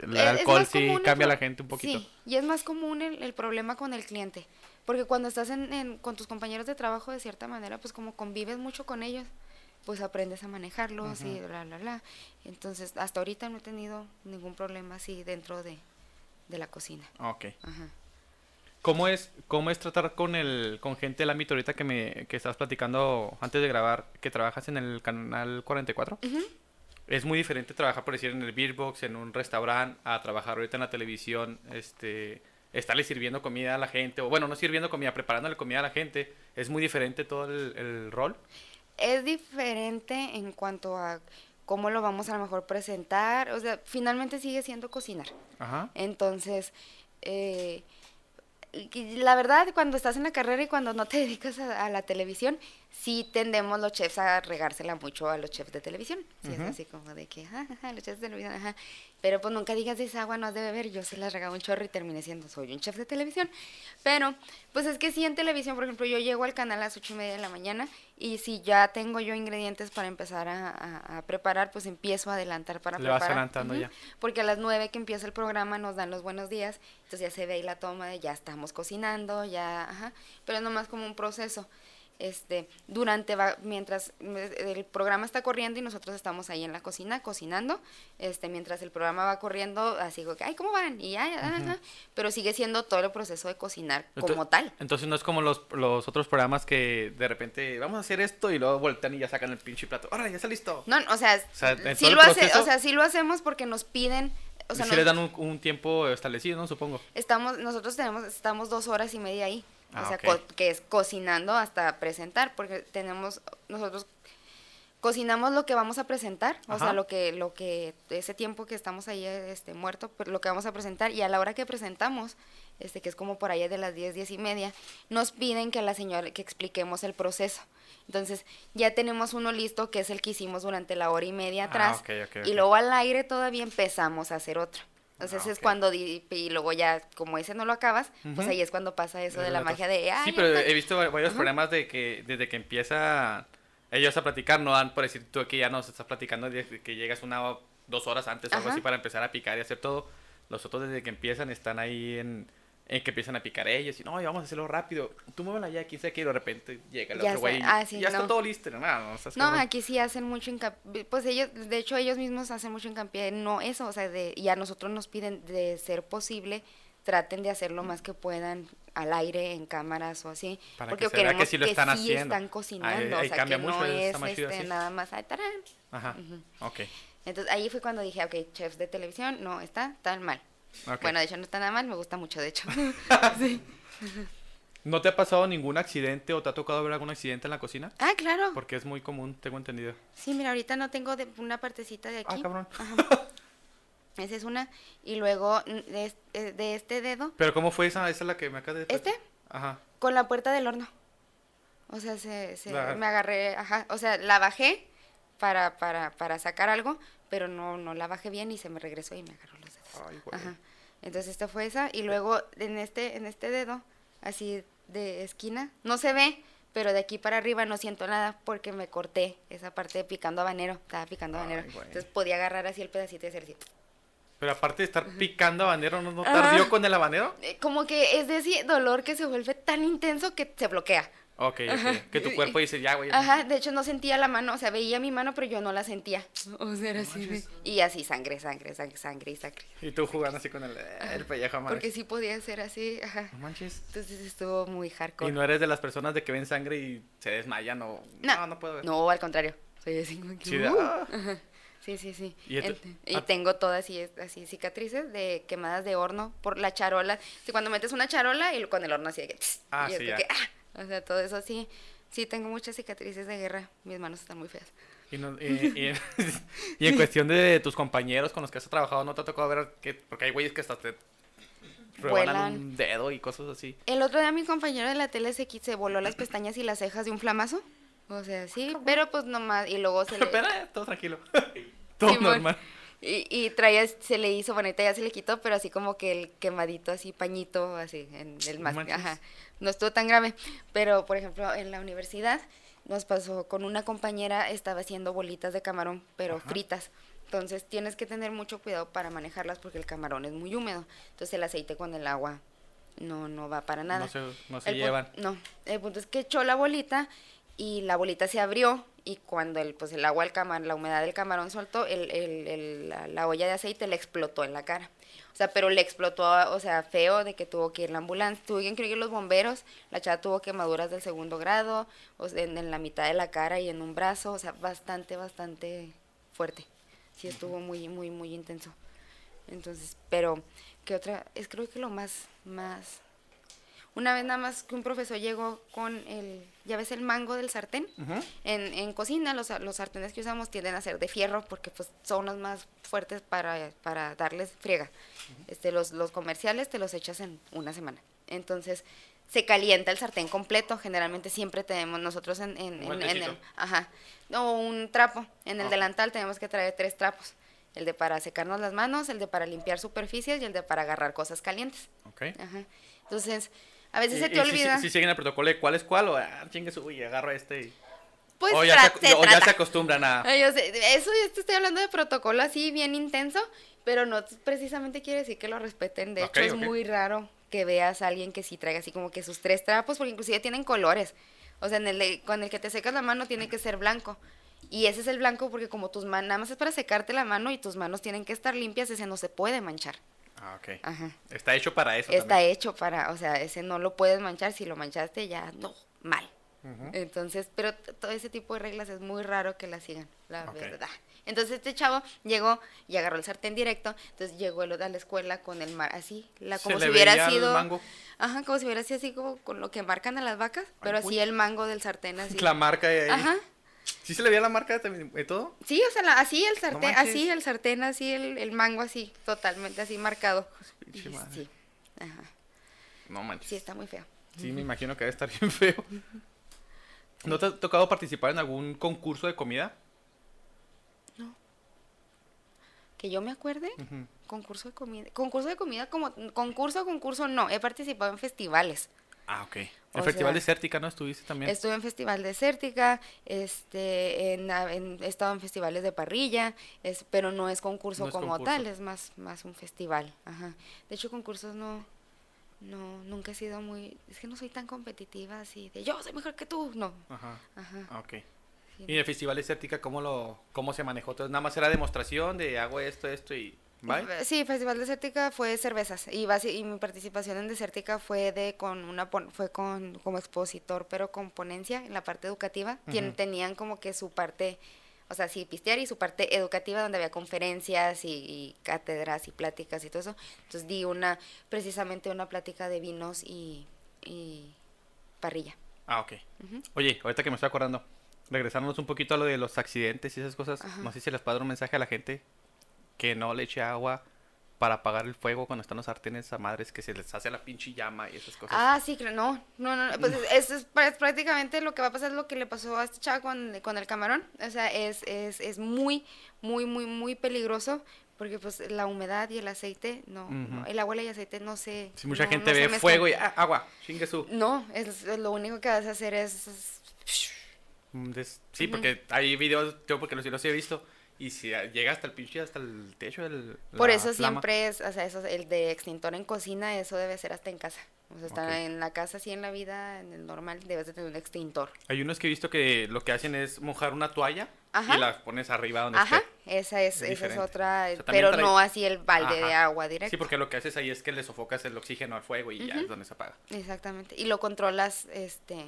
[0.02, 2.00] el alcohol sí el cambia a la gente un poquito.
[2.00, 4.46] Sí, y es más común el, el problema con el cliente.
[4.90, 8.16] Porque cuando estás en, en- con tus compañeros de trabajo, de cierta manera, pues como
[8.16, 9.24] convives mucho con ellos,
[9.86, 12.02] pues aprendes a manejarlos y bla, bla, bla.
[12.44, 15.78] Entonces, hasta ahorita no he tenido ningún problema así dentro de,
[16.48, 17.04] de la cocina.
[17.20, 17.46] Ok.
[17.62, 17.88] Ajá.
[18.82, 22.38] ¿Cómo es, cómo es tratar con el con gente del ámbito ahorita que me que
[22.38, 26.18] estabas platicando antes de grabar que trabajas en el canal 44?
[27.06, 30.58] Es muy diferente trabajar por decir en el beer box, en un restaurante, a trabajar
[30.58, 32.42] ahorita en la televisión, este
[32.74, 35.90] estarle sirviendo comida a la gente, o bueno, no sirviendo comida, preparándole comida a la
[35.90, 36.34] gente.
[36.56, 38.36] Es muy diferente todo el, el rol.
[38.98, 41.20] Es diferente en cuanto a
[41.66, 43.52] cómo lo vamos a lo mejor presentar.
[43.52, 45.28] O sea, finalmente sigue siendo cocinar.
[45.60, 45.90] Ajá.
[45.94, 46.74] Entonces,
[47.22, 47.84] eh,
[48.94, 52.02] la verdad, cuando estás en la carrera y cuando no te dedicas a, a la
[52.02, 52.58] televisión,
[52.92, 56.20] sí tendemos los chefs a regársela mucho a los chefs de televisión.
[56.42, 58.76] Sí, es así como de que, ajá, ajá, los chefs de televisión, ajá.
[59.22, 60.90] Pero pues nunca digas esa agua no has de beber.
[60.92, 63.50] Yo se las regaba un chorro y terminé siendo, soy un chef de televisión.
[64.04, 64.34] Pero,
[64.74, 67.14] pues es que sí en televisión, por ejemplo, yo llego al canal a las ocho
[67.14, 71.18] y media de la mañana y si ya tengo yo ingredientes para empezar a, a-
[71.18, 73.92] a preparar, pues empiezo a adelantar para Le vas adelantando ya.
[74.20, 77.32] Porque a las 9 que empieza el programa nos dan los buenos días, entonces ya
[77.32, 80.14] se ve ahí la toma de ya estamos cocinando, ya, ajá,
[80.46, 81.68] pero es nomás como un proceso.
[82.20, 87.24] Este, durante va, mientras el programa está corriendo y nosotros estamos ahí en la cocina
[87.24, 87.80] cocinando,
[88.18, 91.00] este, mientras el programa va corriendo, así como que, ay, ¿cómo van?
[91.00, 91.80] Y ya, ya,
[92.14, 94.74] pero sigue siendo todo el proceso de cocinar como tal.
[94.80, 98.52] Entonces no es como los, los otros programas que de repente vamos a hacer esto
[98.52, 100.10] y luego voltean y ya sacan el pinche plato.
[100.12, 100.84] ¡Ahora ya está listo!
[100.88, 103.86] No, o sea, sea, en sí lo hace, o sea, sí lo hacemos porque nos
[103.86, 104.34] piden,
[104.68, 106.68] o sea, si nos- les dan un, un tiempo establecido, ¿no?
[106.68, 107.00] Supongo.
[107.16, 109.64] Estamos, nosotros tenemos, estamos dos horas y media ahí.
[109.94, 110.24] Ah, o sea, ok.
[110.24, 114.06] co- que es cocinando hasta presentar, porque tenemos, nosotros
[115.02, 118.76] cocinamos lo que vamos a presentar, o sea, lo que, lo que, ese tiempo que
[118.76, 121.66] estamos ahí este, muerto, pero lo que vamos a presentar, y a la hora que
[121.66, 122.36] presentamos,
[122.82, 124.74] este, que es como por allá de las 10, 10 y media,
[125.10, 127.62] nos piden que la señora, que expliquemos el proceso.
[128.08, 131.64] Entonces, ya tenemos uno listo, que es el que hicimos durante la hora y media
[131.64, 132.04] Ah, atrás,
[132.46, 134.84] y luego al aire todavía empezamos a hacer otro.
[135.20, 138.62] Entonces Ah, es cuando, di- y luego ya, como ese no lo acabas, pues ahí
[138.62, 141.70] es cuando pasa eso de la magia de, "Ay, Sí, pero he visto varios problemas
[141.70, 143.46] de que desde que empieza
[143.92, 146.96] ellos a platicar, no dan por decir tú aquí ya nos estás platicando desde que
[146.96, 149.78] llegas una o dos horas antes o algo así para empezar a picar y hacer
[149.80, 150.08] todo.
[150.48, 152.50] Los otros desde que empiezan están ahí en,
[152.90, 155.12] en que empiezan a picar ellos y no, y vamos a hacerlo rápido.
[155.36, 157.64] Tú muévela ya, sabe qué, y de repente llega el Ya otro güey sé.
[157.64, 158.28] Ah, sí, ya está no.
[158.28, 158.72] todo listo.
[158.72, 162.72] No, no, No, aquí sí hacen mucho hincapié, pues ellos, de hecho ellos mismos hacen
[162.72, 166.04] mucho hincapié en no eso, o sea, de, y a nosotros nos piden de ser
[166.04, 166.64] posible,
[167.04, 171.08] traten de hacer lo más que puedan al aire, en cámaras o así, Para porque
[171.10, 172.24] que que sí lo están haciendo.
[172.36, 175.14] están cocinando, Ahí- ahí o sea, cambia que mucho, no está es este, nada más,
[175.14, 175.52] ay, tarán.
[175.92, 176.16] Ajá,
[176.60, 176.80] ok.
[177.26, 180.42] Entonces ahí fue cuando dije, ok, chefs de televisión, no, está tan mal.
[181.02, 182.68] Bueno, de hecho no está nada mal, me gusta mucho, de hecho.
[183.40, 183.62] sí.
[184.84, 187.60] ¿No te ha pasado ningún accidente o te ha tocado ver algún accidente en la
[187.60, 187.92] cocina?
[188.00, 188.52] Ah, claro.
[188.54, 189.94] Porque es muy común, tengo entendido.
[190.16, 192.36] Sí, mira, ahorita no tengo de una partecita de aquí.
[192.38, 192.68] Ah, cabrón.
[194.18, 194.70] Esa es una.
[195.04, 198.10] Y luego de, eh, de este dedo, Pero ¿cómo fue esa?
[198.10, 198.86] Esa es la que me acaba de...
[198.90, 199.14] ¿Este?
[199.50, 199.80] Ajá.
[200.00, 200.88] con la puerta del horno.
[201.90, 203.86] O sea, se, se- La- me agarré, ajá.
[203.90, 204.88] O sea, la bajé
[205.40, 209.16] para, para, para sacar algo, pero no, no la bajé bien y se me regresó
[209.16, 209.59] y me agarró.
[210.08, 210.40] Ay, güey.
[210.42, 210.56] Ajá.
[211.02, 211.90] Entonces esta fue esa.
[211.94, 213.82] Y luego en este, en este dedo,
[214.22, 218.72] así de esquina, no se ve, pero de aquí para arriba no siento nada porque
[218.72, 220.74] me corté esa parte de picando habanero.
[220.74, 221.72] Estaba picando Ay, habanero.
[221.74, 221.88] güey.
[221.88, 223.56] Entonces podía agarrar así el pedacito y hacer así.
[224.40, 226.32] Pero aparte de estar picando habanero, ¿no, no Ajá.
[226.34, 227.36] tardió con el habanero?
[227.42, 231.12] Eh, Como que es de ese dolor que se vuelve tan intenso que se bloquea.
[231.42, 232.12] Ok, ok.
[232.12, 233.10] Que tu cuerpo dice, ya, güey.
[233.12, 235.72] Ajá, de hecho no sentía la mano, o sea, veía mi mano, pero yo no
[235.72, 236.26] la sentía.
[236.60, 239.64] O sea, era así de- Y así sangre, sangre, sangre, sangre y sangre.
[239.82, 240.76] Y tú jugando así con el,
[241.14, 241.76] el pellejo, madre.
[241.78, 243.30] Porque sí podía ser así, ajá.
[243.32, 243.82] No manches.
[243.88, 245.30] Entonces estuvo muy hardcore.
[245.30, 248.04] Y no eres de las personas de que ven sangre y se desmayan o...
[248.20, 248.86] No, No, no puedo ver.
[248.86, 249.56] No, al contrario.
[249.84, 250.78] Soy así como que, Sí, de- uh.
[250.80, 251.08] ah.
[251.12, 251.40] Ajá.
[251.80, 252.36] Sí, sí, sí.
[252.48, 252.58] ¿Y
[253.16, 253.26] ah.
[253.26, 257.18] tengo todas así, así cicatrices de quemadas de horno por la charola.
[257.46, 259.36] Sí, cuando metes una charola y con el horno así de que...
[259.36, 260.18] tss, Ah, y sí, ya.
[260.18, 260.36] que, ah.
[260.82, 261.68] O sea, todo eso sí.
[262.12, 263.70] Sí, tengo muchas cicatrices de guerra.
[263.84, 264.66] Mis manos están muy feas.
[265.12, 265.94] Y, no- y- y-
[266.80, 269.48] y en cuestión de tus compañeros con los que has trabajado, ¿no te ha tocado
[269.50, 269.94] ver que...
[269.94, 270.96] Porque hay güeyes que hasta te...
[272.02, 273.76] rebanan un dedo y cosas así.
[273.86, 276.80] El otro día mi compañero de la tele se, se voló las pestañas y las
[276.80, 277.62] cejas de un flamazo.
[278.08, 280.26] O sea, sí, pero pues nomás, y luego se le...
[280.28, 281.20] Pero eh, todo tranquilo.
[281.98, 282.24] todo Simón.
[282.34, 282.58] normal.
[283.02, 286.12] Y, y traía, se le hizo, ahorita ya se le quitó, pero así como que
[286.12, 289.20] el quemadito, así pañito, así, en el más, ajá,
[289.62, 290.34] no estuvo tan grave.
[290.74, 292.42] Pero, por ejemplo, en la universidad
[292.86, 296.50] nos pasó con una compañera, estaba haciendo bolitas de camarón, pero Ajá.
[296.50, 296.92] fritas.
[297.26, 300.86] Entonces tienes que tener mucho cuidado para manejarlas porque el camarón es muy húmedo.
[301.12, 302.42] Entonces el aceite con el agua
[303.00, 304.06] no, no va para nada.
[304.06, 305.10] No se, no llevan.
[305.16, 307.08] No, el punto es que echó la bolita
[307.56, 311.02] y la bolita se abrió y cuando el, pues el agua, el camarón, la humedad
[311.02, 314.64] del camarón soltó, el, el- el- la, la olla de aceite le explotó en la
[314.66, 314.90] cara.
[315.34, 318.44] O sea, pero le explotó, o sea, feo de que tuvo que ir la ambulancia,
[318.46, 322.58] tuvieron que ir los bomberos, la chava tuvo quemaduras del segundo grado, o sea, en,
[322.58, 325.92] en la mitad de la cara y en un brazo, o sea, bastante, bastante
[326.34, 326.66] fuerte.
[327.18, 328.72] Sí, estuvo muy, muy, muy intenso.
[329.48, 330.42] Entonces, pero,
[330.86, 331.26] ¿qué otra?
[331.36, 333.00] Es creo que lo más, más...
[333.96, 337.50] Una vez nada más que un profesor llegó con el, ya ves el mango del
[337.50, 337.88] sartén.
[338.44, 341.90] En, en cocina los, los sartenes que usamos tienden a ser de fierro porque pues
[342.04, 344.90] son los más fuertes para, para darles friega.
[345.48, 348.00] Este, los, los comerciales te los echas en una semana.
[348.28, 348.84] Entonces
[349.30, 350.78] se calienta el sartén completo.
[350.78, 353.38] Generalmente siempre tenemos nosotros en, en, en- en el...
[353.56, 353.90] Ajá.
[354.30, 355.26] No, un trapo.
[355.46, 357.34] En el delantal tenemos que traer tres trapos.
[357.76, 360.84] El de para secarnos las manos, el de para limpiar superficies y el de para
[360.84, 361.90] agarrar cosas calientes.
[362.06, 362.22] Ok.
[362.40, 362.64] Ajá.
[363.04, 363.50] Entonces,
[363.92, 364.78] a veces Y- se te olvida.
[364.78, 367.32] Si, si siguen el protocolo de cuál es cuál, o ah, chingue su, y agarro
[367.32, 367.74] este y...
[368.38, 370.22] Pues o ya, se, se o ya se acostumbran a...
[370.22, 373.40] Ay, yo sé, eso yo te estoy hablando de protocolo así bien intenso,
[373.84, 376.16] pero no precisamente quiere decir que lo respeten.
[376.16, 379.24] De hecho, es muy raro que veas a alguien que sí traiga así como que
[379.24, 381.16] sus tres trapos, porque inclusive tienen colores.
[381.60, 383.76] O sea, en el de- con el que te secas la mano tiene que ser
[383.76, 384.18] blanco.
[384.70, 387.26] Y ese es el blanco porque como tus manos, nada más es para secarte la
[387.26, 389.98] mano y tus manos tienen que estar limpias, ese no se puede manchar.
[390.42, 390.80] Ah, ok.
[390.84, 391.12] Ajá.
[391.30, 392.52] Está hecho para eso Está también.
[392.52, 396.30] hecho para, o sea, ese no lo puedes manchar, si lo manchaste ya no, mal.
[396.92, 400.90] Entonces, pero todo ese tipo de reglas es muy raro que las sigan, la verdad.
[401.26, 405.62] Entonces este chavo llegó y agarró el sartén directo, entonces llegó a la escuela con
[405.62, 407.80] el mar así, la, como si hubiera sido, mango.
[408.18, 410.98] ajá, como si hubiera sido así como con lo que marcan a las vacas, pero
[410.98, 412.38] así el mango del sartén así.
[412.40, 413.10] La marca ahí.
[413.10, 413.36] Ajá.
[414.04, 415.56] ¿Sí se le veía la marca de todo?
[415.66, 419.14] Sí, o sea, la- así el sartén, así el sartén, así el, el mango, así,
[419.26, 420.48] totalmente así marcado.
[420.80, 421.34] Pinche Y madre.
[421.34, 421.50] sí,
[422.00, 422.24] ajá,
[423.10, 423.50] No manches.
[423.50, 424.04] sí está muy feo.
[424.38, 425.84] Sí, me imagino que debe estar bien feo.
[427.26, 429.76] ¿No te ha tocado participar en algún concurso de comida?
[432.98, 433.70] Que yo me acuerde,
[434.28, 438.90] concurso de comida, concurso de comida como, concurso, concurso no, he participado en festivales.
[439.32, 439.56] Ah, ok.
[439.58, 440.88] El O Festival sea, Desértica, ¿no?
[440.88, 441.52] Estuviste también.
[441.52, 447.32] Estuve en Festival Desértica, este, en, en- he estado en festivales de parrilla, es, pero
[447.32, 448.46] no es concurso No es como concurso.
[448.52, 450.12] tal, es más, más un festival.
[450.26, 450.54] Ajá.
[450.90, 451.86] De hecho, concursos no,
[452.62, 456.14] no, nunca he sido muy, es que no soy tan competitiva así de yo soy
[456.14, 456.92] mejor que tú, no.
[457.10, 457.40] Ajá.
[457.56, 457.88] Ajá.
[457.92, 458.14] Ah, ok.
[458.78, 461.12] sí, ¿Y el Festival Desértica cómo, lo, cómo se manejó?
[461.12, 463.56] Entonces, nada más era demostración de hago esto, esto y...
[463.82, 464.26] ¿Bye?
[464.26, 466.28] Sí, Festival Desértica fue cervezas y,
[466.64, 471.86] mi participación en Desértica fue de con una fue con como expositor, pero con ponencia
[471.86, 473.16] en la parte educativa, quien Ujú.
[473.16, 474.60] tenían como que su parte,
[475.10, 479.32] o sea, sí, pistear y su parte educativa donde había conferencias y, y cátedras y
[479.32, 480.16] pláticas y todo eso.
[480.44, 483.66] Entonces di una precisamente una plática de vinos y,
[484.02, 484.54] y
[485.22, 485.56] parrilla.
[485.88, 486.14] Ah, ok.
[486.74, 487.84] Oye, ahorita que me estoy acordando,
[488.30, 490.82] regresándonos un poquito a lo de los accidentes y esas cosas, Ajá.
[490.82, 492.22] no sé si les puedo dar un mensaje a la gente
[493.00, 494.04] que no le eche agua
[494.60, 497.42] para apagar el fuego cuando están los sartenes a madres que se les hace la
[497.46, 498.56] pinche llama y esas cosas.
[498.60, 502.12] Ah, sí, no, no, no, pues es, es pr- prácticamente lo que va a pasar
[502.12, 505.02] es lo que le pasó a este chavo con, con el camarón, o sea, es,
[505.04, 506.06] es, es muy,
[506.42, 507.82] muy, muy, muy peligroso,
[508.18, 510.70] porque pues la humedad y el aceite, no, no, Ujú.
[510.70, 511.94] el agua y el aceite no se...
[511.96, 514.28] si mucha no- gente no ve fuego y ah, agua, chingue su.
[514.30, 516.48] No, es, es lo único que vas a hacer es...
[516.50, 516.82] es-
[517.92, 518.12] Mm,
[518.52, 518.72] Sí, Ujú.
[518.72, 520.86] porque hay videos, yo porque los, los he visto,
[521.20, 523.58] y si llega hasta el pinche, hasta el techo del...
[523.78, 524.40] Por eso flama.
[524.42, 527.58] siempre es, o sea, eso, el de extintor en cocina, eso debe ser hasta en
[527.58, 527.82] casa.
[528.16, 530.94] O sea, está en la casa, así en la vida, en el normal, debes de
[530.94, 531.70] tener un extintor.
[531.90, 534.96] Hay unos que he visto que lo que hacen es mojar una toalla Ajá.
[534.96, 536.58] y la pones arriba donde Ajá, esté.
[536.60, 539.36] esa es, Es esa es otra, O sea, también pero trae- no así el balde
[539.36, 540.10] de agua directo.
[540.10, 542.66] Sí, porque lo que haces ahí es que le sofocas el oxígeno al fuego y
[542.66, 543.36] ya es donde se apaga.
[543.52, 544.16] Exactamente.
[544.18, 545.68] Y lo controlas este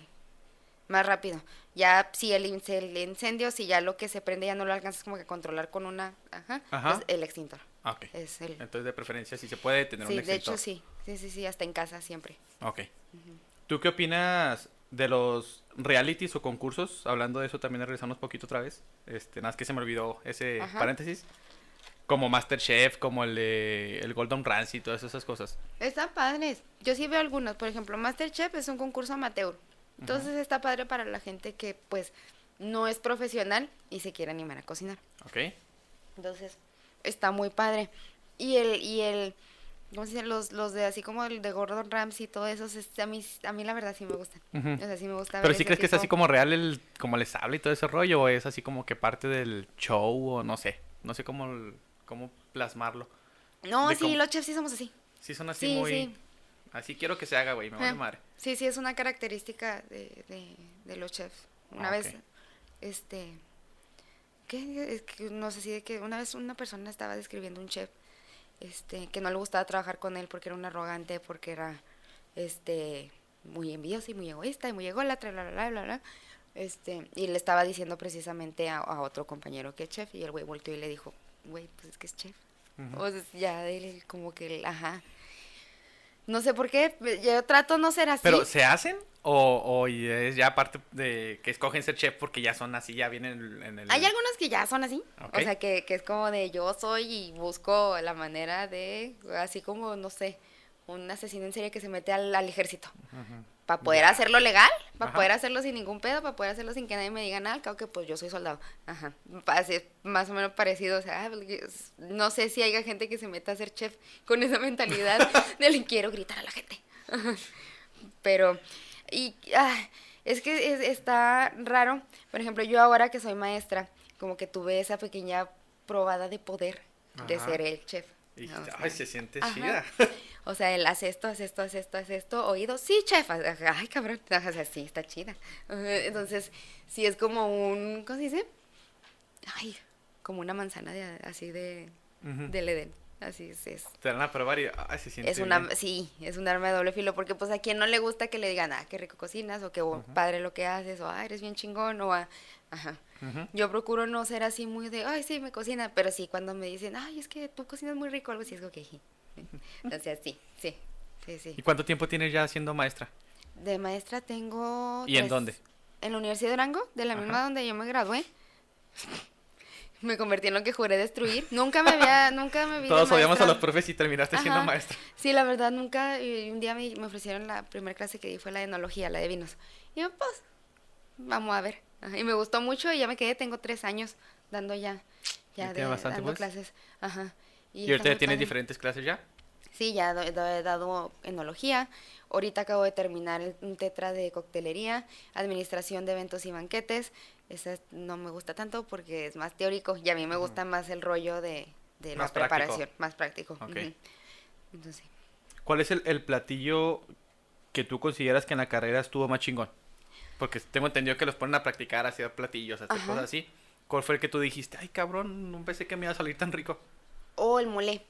[0.92, 1.42] más rápido.
[1.74, 5.04] Ya si el, el incendio, si ya lo que se prende ya no lo alcanzas
[5.04, 6.94] como que a controlar con una, ajá, Ajá.
[6.94, 7.60] pues el extintor.
[7.84, 8.06] Ah, ok.
[8.14, 10.54] Es el Entonces, de preferencia, si se puede tener Sí, un de extintor.
[10.54, 10.84] hecho sí.
[11.06, 12.38] Sí, sí, sí, hasta en casa siempre.
[12.62, 12.82] Ok.
[13.68, 17.08] ¿Tú qué opinas de los realities o concursos?
[17.08, 18.84] Hablando de eso, también regresamos poquito otra vez.
[19.08, 20.78] Este, nada más que se me olvidó ese Ajá.
[20.78, 21.26] paréntesis.
[22.06, 25.58] Como Masterchef, como el de el Golden Ramsy y todas esas cosas.
[25.80, 26.62] Están padres.
[26.82, 29.56] Yo sí veo algunos, por ejemplo, MasterChef es un concurso amateur.
[30.02, 32.12] Entonces está padre para la gente que pues
[32.60, 34.98] no es profesional y se quiere animar a cocinar.
[35.26, 35.38] ¿Ok?
[36.18, 36.58] Entonces,
[37.04, 37.90] está muy padre.
[38.38, 39.34] Y el, y el,
[39.94, 40.26] ¿cómo se dice?
[40.26, 43.26] Los, los de así como el de Gordon Ramsay y todo eso, es- a mí,
[43.44, 44.42] a mí la verdad sí me gustan.
[44.54, 44.74] Ujú.
[44.74, 46.82] O sea, sí me gusta Pero ver sí crees que es así como real el,
[47.00, 50.30] como les habla y todo ese rollo, o es así como que parte del show,
[50.30, 50.80] o no sé.
[51.04, 51.72] No sé cómo,
[52.06, 53.08] cómo plasmarlo.
[53.64, 54.92] No, de sí, cómo- los chefs sí somos así.
[55.20, 55.92] Sí son así Sí, muy...
[55.92, 56.16] sí.
[56.74, 58.18] Así quiero que se haga, güey, me vale Eh, madre.
[58.38, 60.56] Sí, sí, es una característica de, de,
[60.86, 61.36] de los chefs.
[61.72, 62.16] Una Ah, vez,
[62.82, 63.34] este,
[64.48, 64.94] ¿qué?
[64.96, 67.90] Es que no sé si de que una vez una persona estaba describiendo un chef,
[68.60, 71.82] este, que no le gustaba trabajar con él porque era un arrogante, porque era,
[72.36, 73.12] este,
[73.44, 76.02] muy envidioso y muy egoísta y muy ególatra, bla, bla, bla, bla, bla.
[76.54, 80.32] Este, y le estaba diciendo precisamente a, a otro compañero que es chef y el
[80.32, 81.14] güey volteó y le dijo,
[81.46, 82.36] güey, pues es que es chef.
[82.98, 85.02] O sea, ya él como que, ajá.
[86.32, 88.22] No sé por qué, yo trato no ser así.
[88.24, 88.96] ¿Pero se hacen?
[89.22, 93.08] ¿O, o es ya parte de que escogen ser chef porque ya son así, ya
[93.10, 93.92] vienen en el...
[93.92, 95.04] Hay algunos que ya son así.
[95.34, 99.62] O sea, que, que es como de yo soy y busco la manera de, así
[99.62, 100.40] como, no sé,
[100.88, 102.90] un asesino en serie que se mete al, al ejército.
[103.72, 105.16] Para poder hacerlo legal, para Ajá.
[105.16, 107.62] poder hacerlo sin ningún pedo, para poder hacerlo sin que nadie me diga nada, al
[107.62, 108.60] cabo que pues yo soy soldado.
[108.86, 109.14] Ajá.
[109.46, 111.00] Así es más o menos parecido.
[111.00, 113.74] O sea, ah, porque es- no sé si haya gente que se meta a ser
[113.74, 115.20] chef con esa mentalidad
[115.60, 116.80] de le quiero gritar a la gente.
[118.22, 118.60] Pero,
[119.10, 119.88] y ah,
[120.26, 122.02] es que es- está raro.
[122.30, 125.48] Por ejemplo, yo ahora que soy maestra, como que tuve esa pequeña
[125.86, 126.82] probada de poder
[127.28, 128.06] de ser el chef.
[128.36, 129.54] Y, ay, se siente ajá.
[129.54, 129.86] chida.
[130.44, 133.88] O sea, él hace esto, hace esto, hace esto, hace esto, oído, sí, chef, ay,
[133.88, 135.36] cabrón, o sea, sí, está chida.
[135.70, 136.52] Entonces,
[136.88, 138.48] sí es como un, ¿cómo se dice?
[139.58, 139.78] Ay,
[140.24, 141.90] como una manzana de, así de,
[142.24, 142.48] Ujú.
[142.52, 143.84] del Edén, así es, es.
[144.02, 145.76] Te dan a probar y ay, se siente Es una, bien.
[145.76, 148.40] sí, es un arma de doble filo, porque pues a quien no le gusta que
[148.40, 149.84] le digan, ah, qué rico cocinas, o qué
[150.16, 152.28] padre lo que haces, o ah, eres bien chingón, o ah,
[152.72, 152.98] ajá.
[153.54, 156.66] Yo procuro no ser así muy de, ay, sí, me cocina, pero sí, cuando me
[156.66, 158.86] dicen, ay, es que tú cocinas muy rico, algo así, es que,
[159.84, 160.76] entonces, sí, sí,
[161.26, 161.54] sí, sí.
[161.56, 163.10] ¿Y cuánto tiempo tienes ya siendo maestra?
[163.56, 165.04] De maestra tengo...
[165.08, 165.54] ¿Y en dónde?
[166.02, 168.26] en la Universidad de Durango, de la misma donde yo me gradué.
[170.02, 171.48] me convertí en lo que juré destruir.
[171.52, 174.98] Nunca me había, nunca me vi Todos odiamos a los profes y terminaste siendo maestra.
[175.16, 176.20] Sí, la verdad, nunca.
[176.20, 179.10] Y un día me, me ofrecieron la primera clase que di fue la de enología,
[179.10, 179.56] la de vinos.
[179.96, 180.44] Y yo, pues,
[181.18, 181.80] vamos a ver.
[182.02, 184.16] Ajá, Y me gustó mucho y ya me quedé, tengo tres años
[184.50, 185.02] dando ya,
[185.56, 186.38] Ya de, bastante, dando pues.
[186.38, 186.74] clases.
[187.00, 187.34] Ajá.
[187.74, 189.20] ¿Y, está ahorita tienes diferentes clases ya?
[189.72, 190.32] Sí, ya he
[190.64, 191.88] dado enología.
[192.30, 197.12] Ahorita acabo de terminar un tetra de coctelería, administración de eventos y banquetes.
[197.50, 200.66] Esa es- no me gusta tanto porque es más teórico y a mí me gusta
[200.66, 201.68] más el rollo de,
[202.00, 202.34] de la práctico.
[202.34, 203.58] preparación, más práctico.
[204.74, 205.04] Entonces.
[205.64, 207.02] ¿Cuál es el, el platillo
[207.72, 209.70] que tú consideras que en la carrera estuvo más chingón?
[210.42, 213.06] Porque tengo entendido que los ponen a practicar, a hacer platillos, a hacer Ajá.
[213.06, 213.48] cosas así.
[213.88, 214.76] ¿Cuál fue el que tú dijiste?
[214.82, 216.80] Ay, cabrón, no pensé que me iba a salir tan rico.
[217.36, 218.02] O el mole.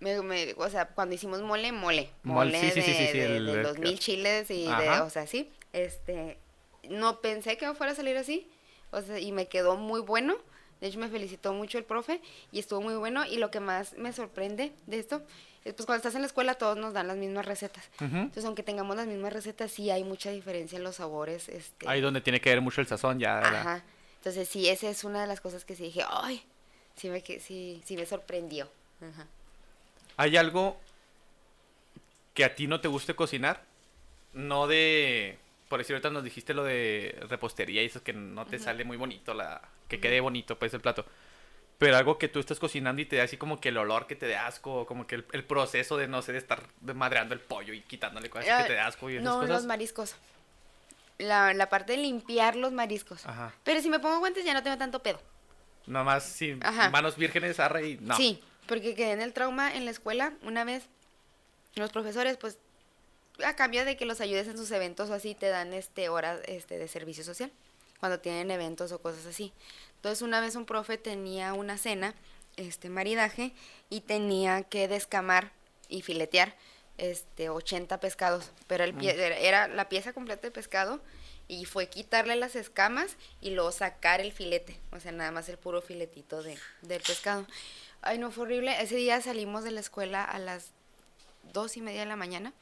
[0.00, 2.10] Me, me- o sea, cuando hicimos mole, mole.
[2.24, 5.10] Mole, sí, de, sí, sí, de- el- de el- los mil chiles y de, o
[5.10, 5.48] sea, sí.
[5.72, 6.38] Este,
[6.90, 8.50] no pensé que me fuera a salir así.
[8.90, 10.34] O sea, y me quedó muy bueno.
[10.84, 12.20] De hecho, me felicitó mucho el profe
[12.52, 13.24] y estuvo muy bueno.
[13.24, 15.22] Y lo que más me sorprende de esto
[15.64, 17.88] es pues cuando estás en la escuela todos nos dan las mismas recetas.
[18.00, 21.48] Entonces, aunque tengamos las mismas recetas, sí hay mucha diferencia en los sabores.
[21.48, 23.40] Este, Ahí donde tiene que ver mucho el sazón ya.
[23.40, 23.84] la- Ajá.
[24.18, 26.42] Entonces, sí, esa es una de las cosas que sí dije, ay,
[26.96, 28.68] sí me, que- sí, sí me sorprendió.
[29.00, 29.26] Ajá.
[30.18, 30.76] ¿Hay algo
[32.34, 33.62] que a ti no te guste cocinar?
[34.34, 35.38] No de...
[35.70, 38.98] Por decir, ahorita nos dijiste lo de repostería y eso que no te sale muy
[38.98, 41.04] bonito, la que quede bonito pues el plato.
[41.78, 44.14] Pero algo que tú estás cocinando y te da así como que el olor que
[44.14, 47.40] te dé asco, como que el, el proceso de, no sé, de estar madreando el
[47.40, 49.50] pollo y quitándole cosas que Ah, te dé asco y esas no, cosas.
[49.50, 50.14] los mariscos.
[51.18, 53.26] La, la parte de limpiar los mariscos.
[53.26, 53.52] Ajá.
[53.64, 55.20] Pero si me pongo guantes ya no tengo tanto pedo.
[55.86, 56.90] Nomás sin Ajá.
[56.90, 58.16] manos vírgenes, arre y no.
[58.16, 60.84] Sí, porque quedé en el trauma en la escuela una vez.
[61.74, 62.56] Los profesores, pues,
[63.44, 66.40] a cambio de que los ayudes en sus eventos o así, te dan este horas
[66.46, 67.50] este, de servicio social.
[68.04, 69.54] Cuando tienen eventos o cosas así.
[69.96, 72.14] Entonces, una vez un profe tenía una cena,
[72.58, 73.52] este maridaje,
[73.88, 75.52] y tenía que descamar
[75.88, 76.54] y filetear
[76.98, 78.50] este 80 pescados.
[78.66, 81.00] Pero el pie- era, era la pieza completa de pescado.
[81.48, 84.78] Y fue quitarle las escamas y luego sacar el filete.
[84.92, 87.46] O sea, nada más el puro filetito de, del pescado.
[88.02, 88.82] Ay, no, fue horrible.
[88.82, 90.72] Ese día salimos de la escuela a las
[91.54, 92.52] dos y media de la mañana.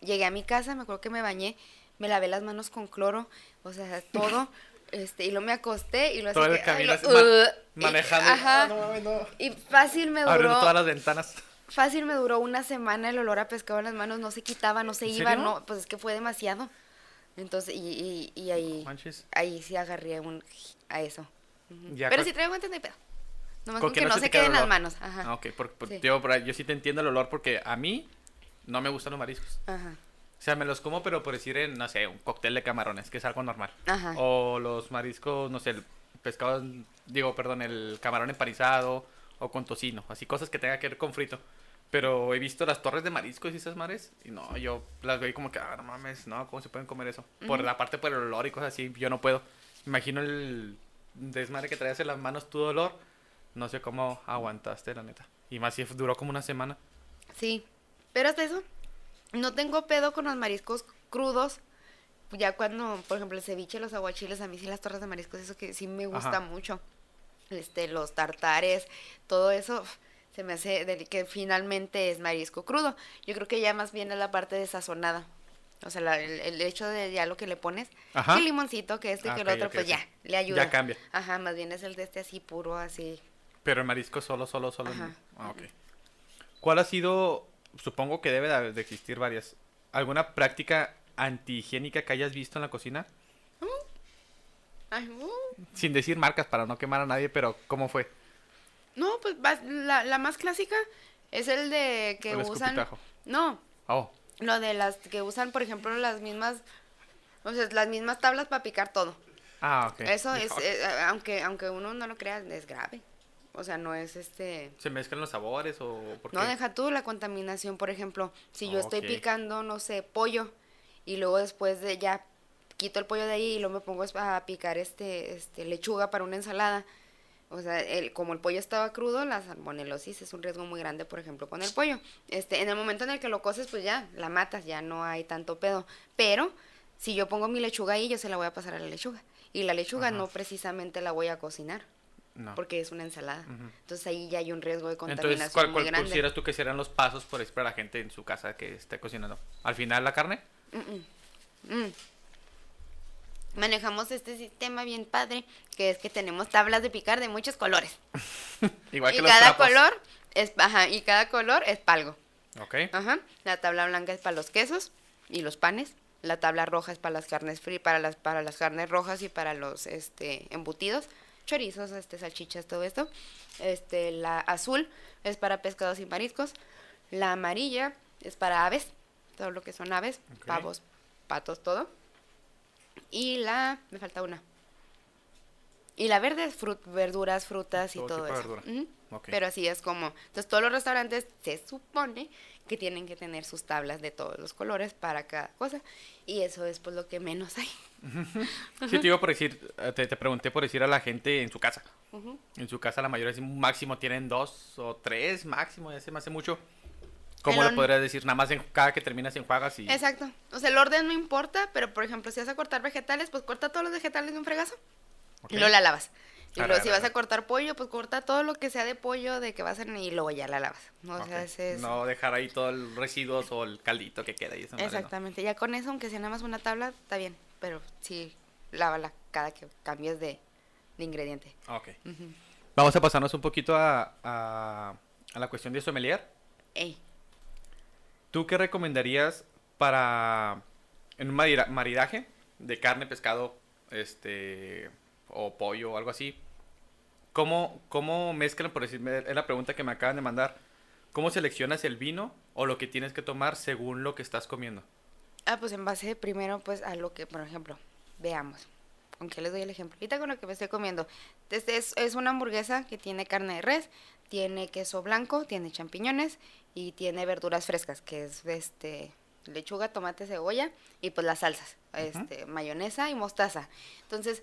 [0.00, 1.56] Llegué a mi casa, me acuerdo que me bañé,
[1.98, 3.30] me lavé las manos con cloro,
[3.62, 4.48] o sea, todo.
[4.92, 7.50] este, y luego me acosté y lo Todo el que- ay, camino lo- así, ma-
[7.76, 8.30] y- manejando.
[8.30, 8.66] ajá.
[8.68, 9.26] No mames, no.
[9.38, 10.60] Y fácil me Abriendo duró.
[10.60, 11.34] todas las ventanas.
[11.68, 14.84] Fácil me duró una semana el olor a pescado en las manos, no se quitaba,
[14.84, 15.44] no se ¿En iba, serio?
[15.44, 16.68] no, pues es que fue demasiado.
[17.38, 19.24] Entonces, y, y, y ahí, Manches.
[19.32, 20.44] ahí sí agarré un,
[20.90, 21.26] a eso.
[21.94, 22.92] Ya Pero si traigo guantes no hay pedo.
[23.64, 24.96] Nomás Con con que que no se se queden las manos.
[25.00, 25.22] Ajá.
[25.28, 25.98] Ah, ok, por, por- Sí.
[26.00, 28.06] tío, por ahí, yo sí te entiendo el olor porque a mí
[28.66, 29.58] no me gustan los mariscos.
[29.66, 29.94] Ajá.
[30.42, 33.10] O sea, me los como, pero por decir en, no sé, un cóctel de camarones,
[33.10, 33.70] que es algo normal.
[33.86, 34.14] Ajá.
[34.16, 35.84] O los mariscos, no sé, el
[36.20, 36.64] pescado,
[37.06, 39.06] digo, perdón, el camarón empanizado
[39.38, 41.38] o con tocino, así cosas que tenga que ver con frito.
[41.92, 45.28] Pero he visto las torres de mariscos y esas mares y no, yo las veo
[45.28, 47.24] y como que, ah, no mames, no, ¿cómo se pueden comer eso?
[47.46, 47.62] Por Ujú.
[47.62, 49.42] la parte por el olor y cosas así, yo no puedo.
[49.86, 50.76] Imagino el
[51.14, 52.98] desmadre que traías en las manos tu dolor.
[53.54, 55.24] No sé cómo aguantaste, la neta.
[55.50, 56.76] Y más si duró como una semana.
[57.36, 57.64] Sí,
[58.12, 58.60] pero hasta eso,
[59.32, 61.60] no tengo pedo con los mariscos crudos.
[62.32, 65.40] Ya cuando, por ejemplo, el ceviche, los aguachiles, a mí sí las torres de mariscos,
[65.40, 66.40] eso que sí me gusta Ajá.
[66.40, 66.80] mucho.
[67.50, 68.86] Este, los tartares,
[69.26, 69.84] todo eso
[70.34, 72.96] se me hace que finalmente es marisco crudo.
[73.26, 75.26] Yo creo que ya más bien es la parte de sazonada.
[75.84, 78.38] O sea, la- el, el hecho de ya lo que le pones, Ajá.
[78.38, 80.64] el limoncito, que esto y Ah, que el otro, pues ya, le ayuda.
[80.64, 80.96] Ya cambia.
[81.10, 83.20] Ajá, más bien es el de este así puro, así.
[83.62, 84.90] Pero el marisco solo, solo, solo.
[84.90, 85.10] Ajá.
[85.36, 85.52] Ah.
[86.60, 87.46] ¿Cuál ha sido,
[87.80, 89.54] supongo que debe de existir varias,
[89.92, 93.06] alguna práctica antihigiénica que hayas visto en la cocina?
[95.74, 98.10] Sin decir marcas para no quemar a nadie, pero ¿cómo fue?
[98.94, 100.76] No, pues la, la más clásica
[101.30, 102.76] es el de que El usan.
[103.24, 103.58] No,
[103.88, 106.58] Oh, lo de las que usan, por ejemplo, las mismas.
[107.44, 109.16] O sea, las mismas tablas para picar todo.
[109.60, 110.00] ah, ok.
[110.00, 113.00] Eso es, Hijo, eh, aunque aunque uno no lo crea, es grave.
[113.54, 114.72] O sea, no es este.
[114.78, 116.36] ¿Se mezclan los sabores o por qué?
[116.36, 118.32] No, deja tú la contaminación, por ejemplo.
[118.52, 120.50] Si yo estoy picando, no sé, pollo,
[121.04, 122.24] y luego después de ya
[122.76, 126.24] quito el pollo de ahí y luego me pongo a picar este, este lechuga para
[126.24, 126.84] una ensalada.
[127.50, 131.04] O sea, el, como el pollo estaba crudo, la salmonelosis es un riesgo muy grande,
[131.04, 132.00] por ejemplo, con el pollo.
[132.28, 135.04] Este, en el momento en el que lo coces, pues ya, la matas, ya no
[135.04, 135.86] hay tanto pedo.
[136.16, 136.50] Pero,
[136.96, 139.22] si yo pongo mi lechuga ahí, yo se la voy a pasar a la lechuga.
[139.52, 140.16] Y la lechuga Ajá.
[140.16, 141.84] no precisamente la voy a cocinar,
[142.34, 142.54] No.
[142.54, 143.44] porque es una ensalada.
[143.80, 146.04] Entonces ahí ya hay un riesgo de contaminación Entonces, ¿cuál, muy cuál grande.
[146.04, 148.98] consideras tú que serán los pasos por para la gente en su casa que esté
[148.98, 149.38] cocinando?
[149.62, 150.40] ¿Al final la carne?
[150.72, 151.84] Mm, mm.
[151.86, 151.92] Mm.
[153.56, 155.44] manejamos este sistema bien padre,
[155.76, 157.98] que es que tenemos tablas de picar de muchos colores.
[158.92, 160.00] Igual que y los cada color
[160.34, 162.16] es, ajá, y cada color es palgo.
[162.60, 162.74] Ok.
[162.92, 163.18] Ajá.
[163.44, 164.92] La tabla blanca es para los quesos
[165.28, 165.94] y los panes.
[166.22, 169.28] La tabla roja es para las carnes frías, para las, para las carnes rojas y
[169.28, 171.08] para los este embutidos,
[171.46, 173.08] chorizos, este, salchichas, todo esto.
[173.58, 174.88] Este, la azul
[175.24, 176.54] es para pescados y mariscos.
[177.10, 178.88] La amarilla es para aves,
[179.36, 180.82] todo lo que son aves, pavos,
[181.26, 181.88] patos, todo.
[183.10, 184.42] Y la, me falta una.
[185.96, 188.48] Y la verde es frut- verduras, frutas y Todo todo, tipo de eso.
[188.62, 188.86] verdura.
[189.26, 190.06] Pero así es como.
[190.06, 192.30] Entonces, todos los restaurantes se supone
[192.66, 195.82] que tienen que tener sus tablas de todos los colores para cada cosa.
[196.24, 197.68] Y eso es pues lo que menos hay.
[198.88, 201.50] Sí, te iba por decir, eh, te, te pregunté por decir a la gente en
[201.50, 201.82] su casa.
[202.56, 206.30] En su casa la mayoría, máximo tienen dos o tres, máximo, ya se me hace
[206.30, 206.58] mucho.
[207.42, 208.24] ¿Cómo on- podrías decir?
[208.24, 209.88] Nada más en, cada que terminas enjuagas y...
[209.90, 210.30] Exacto.
[210.52, 213.42] O sea, el orden no importa, pero por ejemplo, si vas a cortar vegetales, pues
[213.42, 214.74] corta todos los vegetales de un fregazo.
[215.42, 215.52] Ok.
[215.52, 216.10] Y luego la lavas.
[216.54, 219.40] Y luego si vas a cortar pollo, pues corta todo lo que sea de pollo
[219.40, 220.82] de que vas a y luego ya la lavas.
[221.02, 221.14] ¿no?
[221.14, 221.44] O sea, Ok.
[221.44, 224.98] ese es- No dejar ahí todo el residuos o el caldito que queda madre, ¿no?
[224.98, 225.42] Exactamente.
[225.42, 227.34] Ya con eso, aunque sea nada más una tabla, está bien.
[227.58, 228.34] Pero sí,
[228.70, 230.38] lávala cada que cambies de,
[230.98, 231.54] de ingrediente.
[231.68, 231.88] Ok.
[232.76, 234.94] Vamos a pasarnos un poquito a, a,
[235.32, 236.22] a la cuestión de sommelier.
[236.74, 236.98] Ey.
[238.30, 239.44] ¿Tú qué recomendarías
[239.78, 240.62] para
[241.18, 242.26] en un marida- maridaje
[242.58, 243.56] de carne, pescado,
[243.90, 244.90] este
[245.32, 246.36] o pollo o algo así?
[247.32, 250.58] ¿Cómo, cómo mezclan, por decirme, es la pregunta que me acaban de mandar,
[251.12, 254.82] ¿cómo seleccionas el vino o lo que tienes que tomar según lo que estás comiendo?
[255.46, 257.78] Ah, pues en base primero pues a lo que, por ejemplo,
[258.18, 258.68] veamos.
[259.18, 259.96] ¿Con qué les doy el ejemplo?
[259.96, 261.06] Ahorita con lo que me estoy comiendo.
[261.50, 263.88] Este es, es una hamburguesa que tiene carne de res,
[264.28, 266.38] tiene queso blanco, tiene champiñones
[266.74, 269.12] y tiene verduras frescas, que es este
[269.46, 270.70] lechuga, tomate, cebolla
[271.00, 273.68] y pues las salsas, este mayonesa y mostaza.
[274.02, 274.42] Entonces,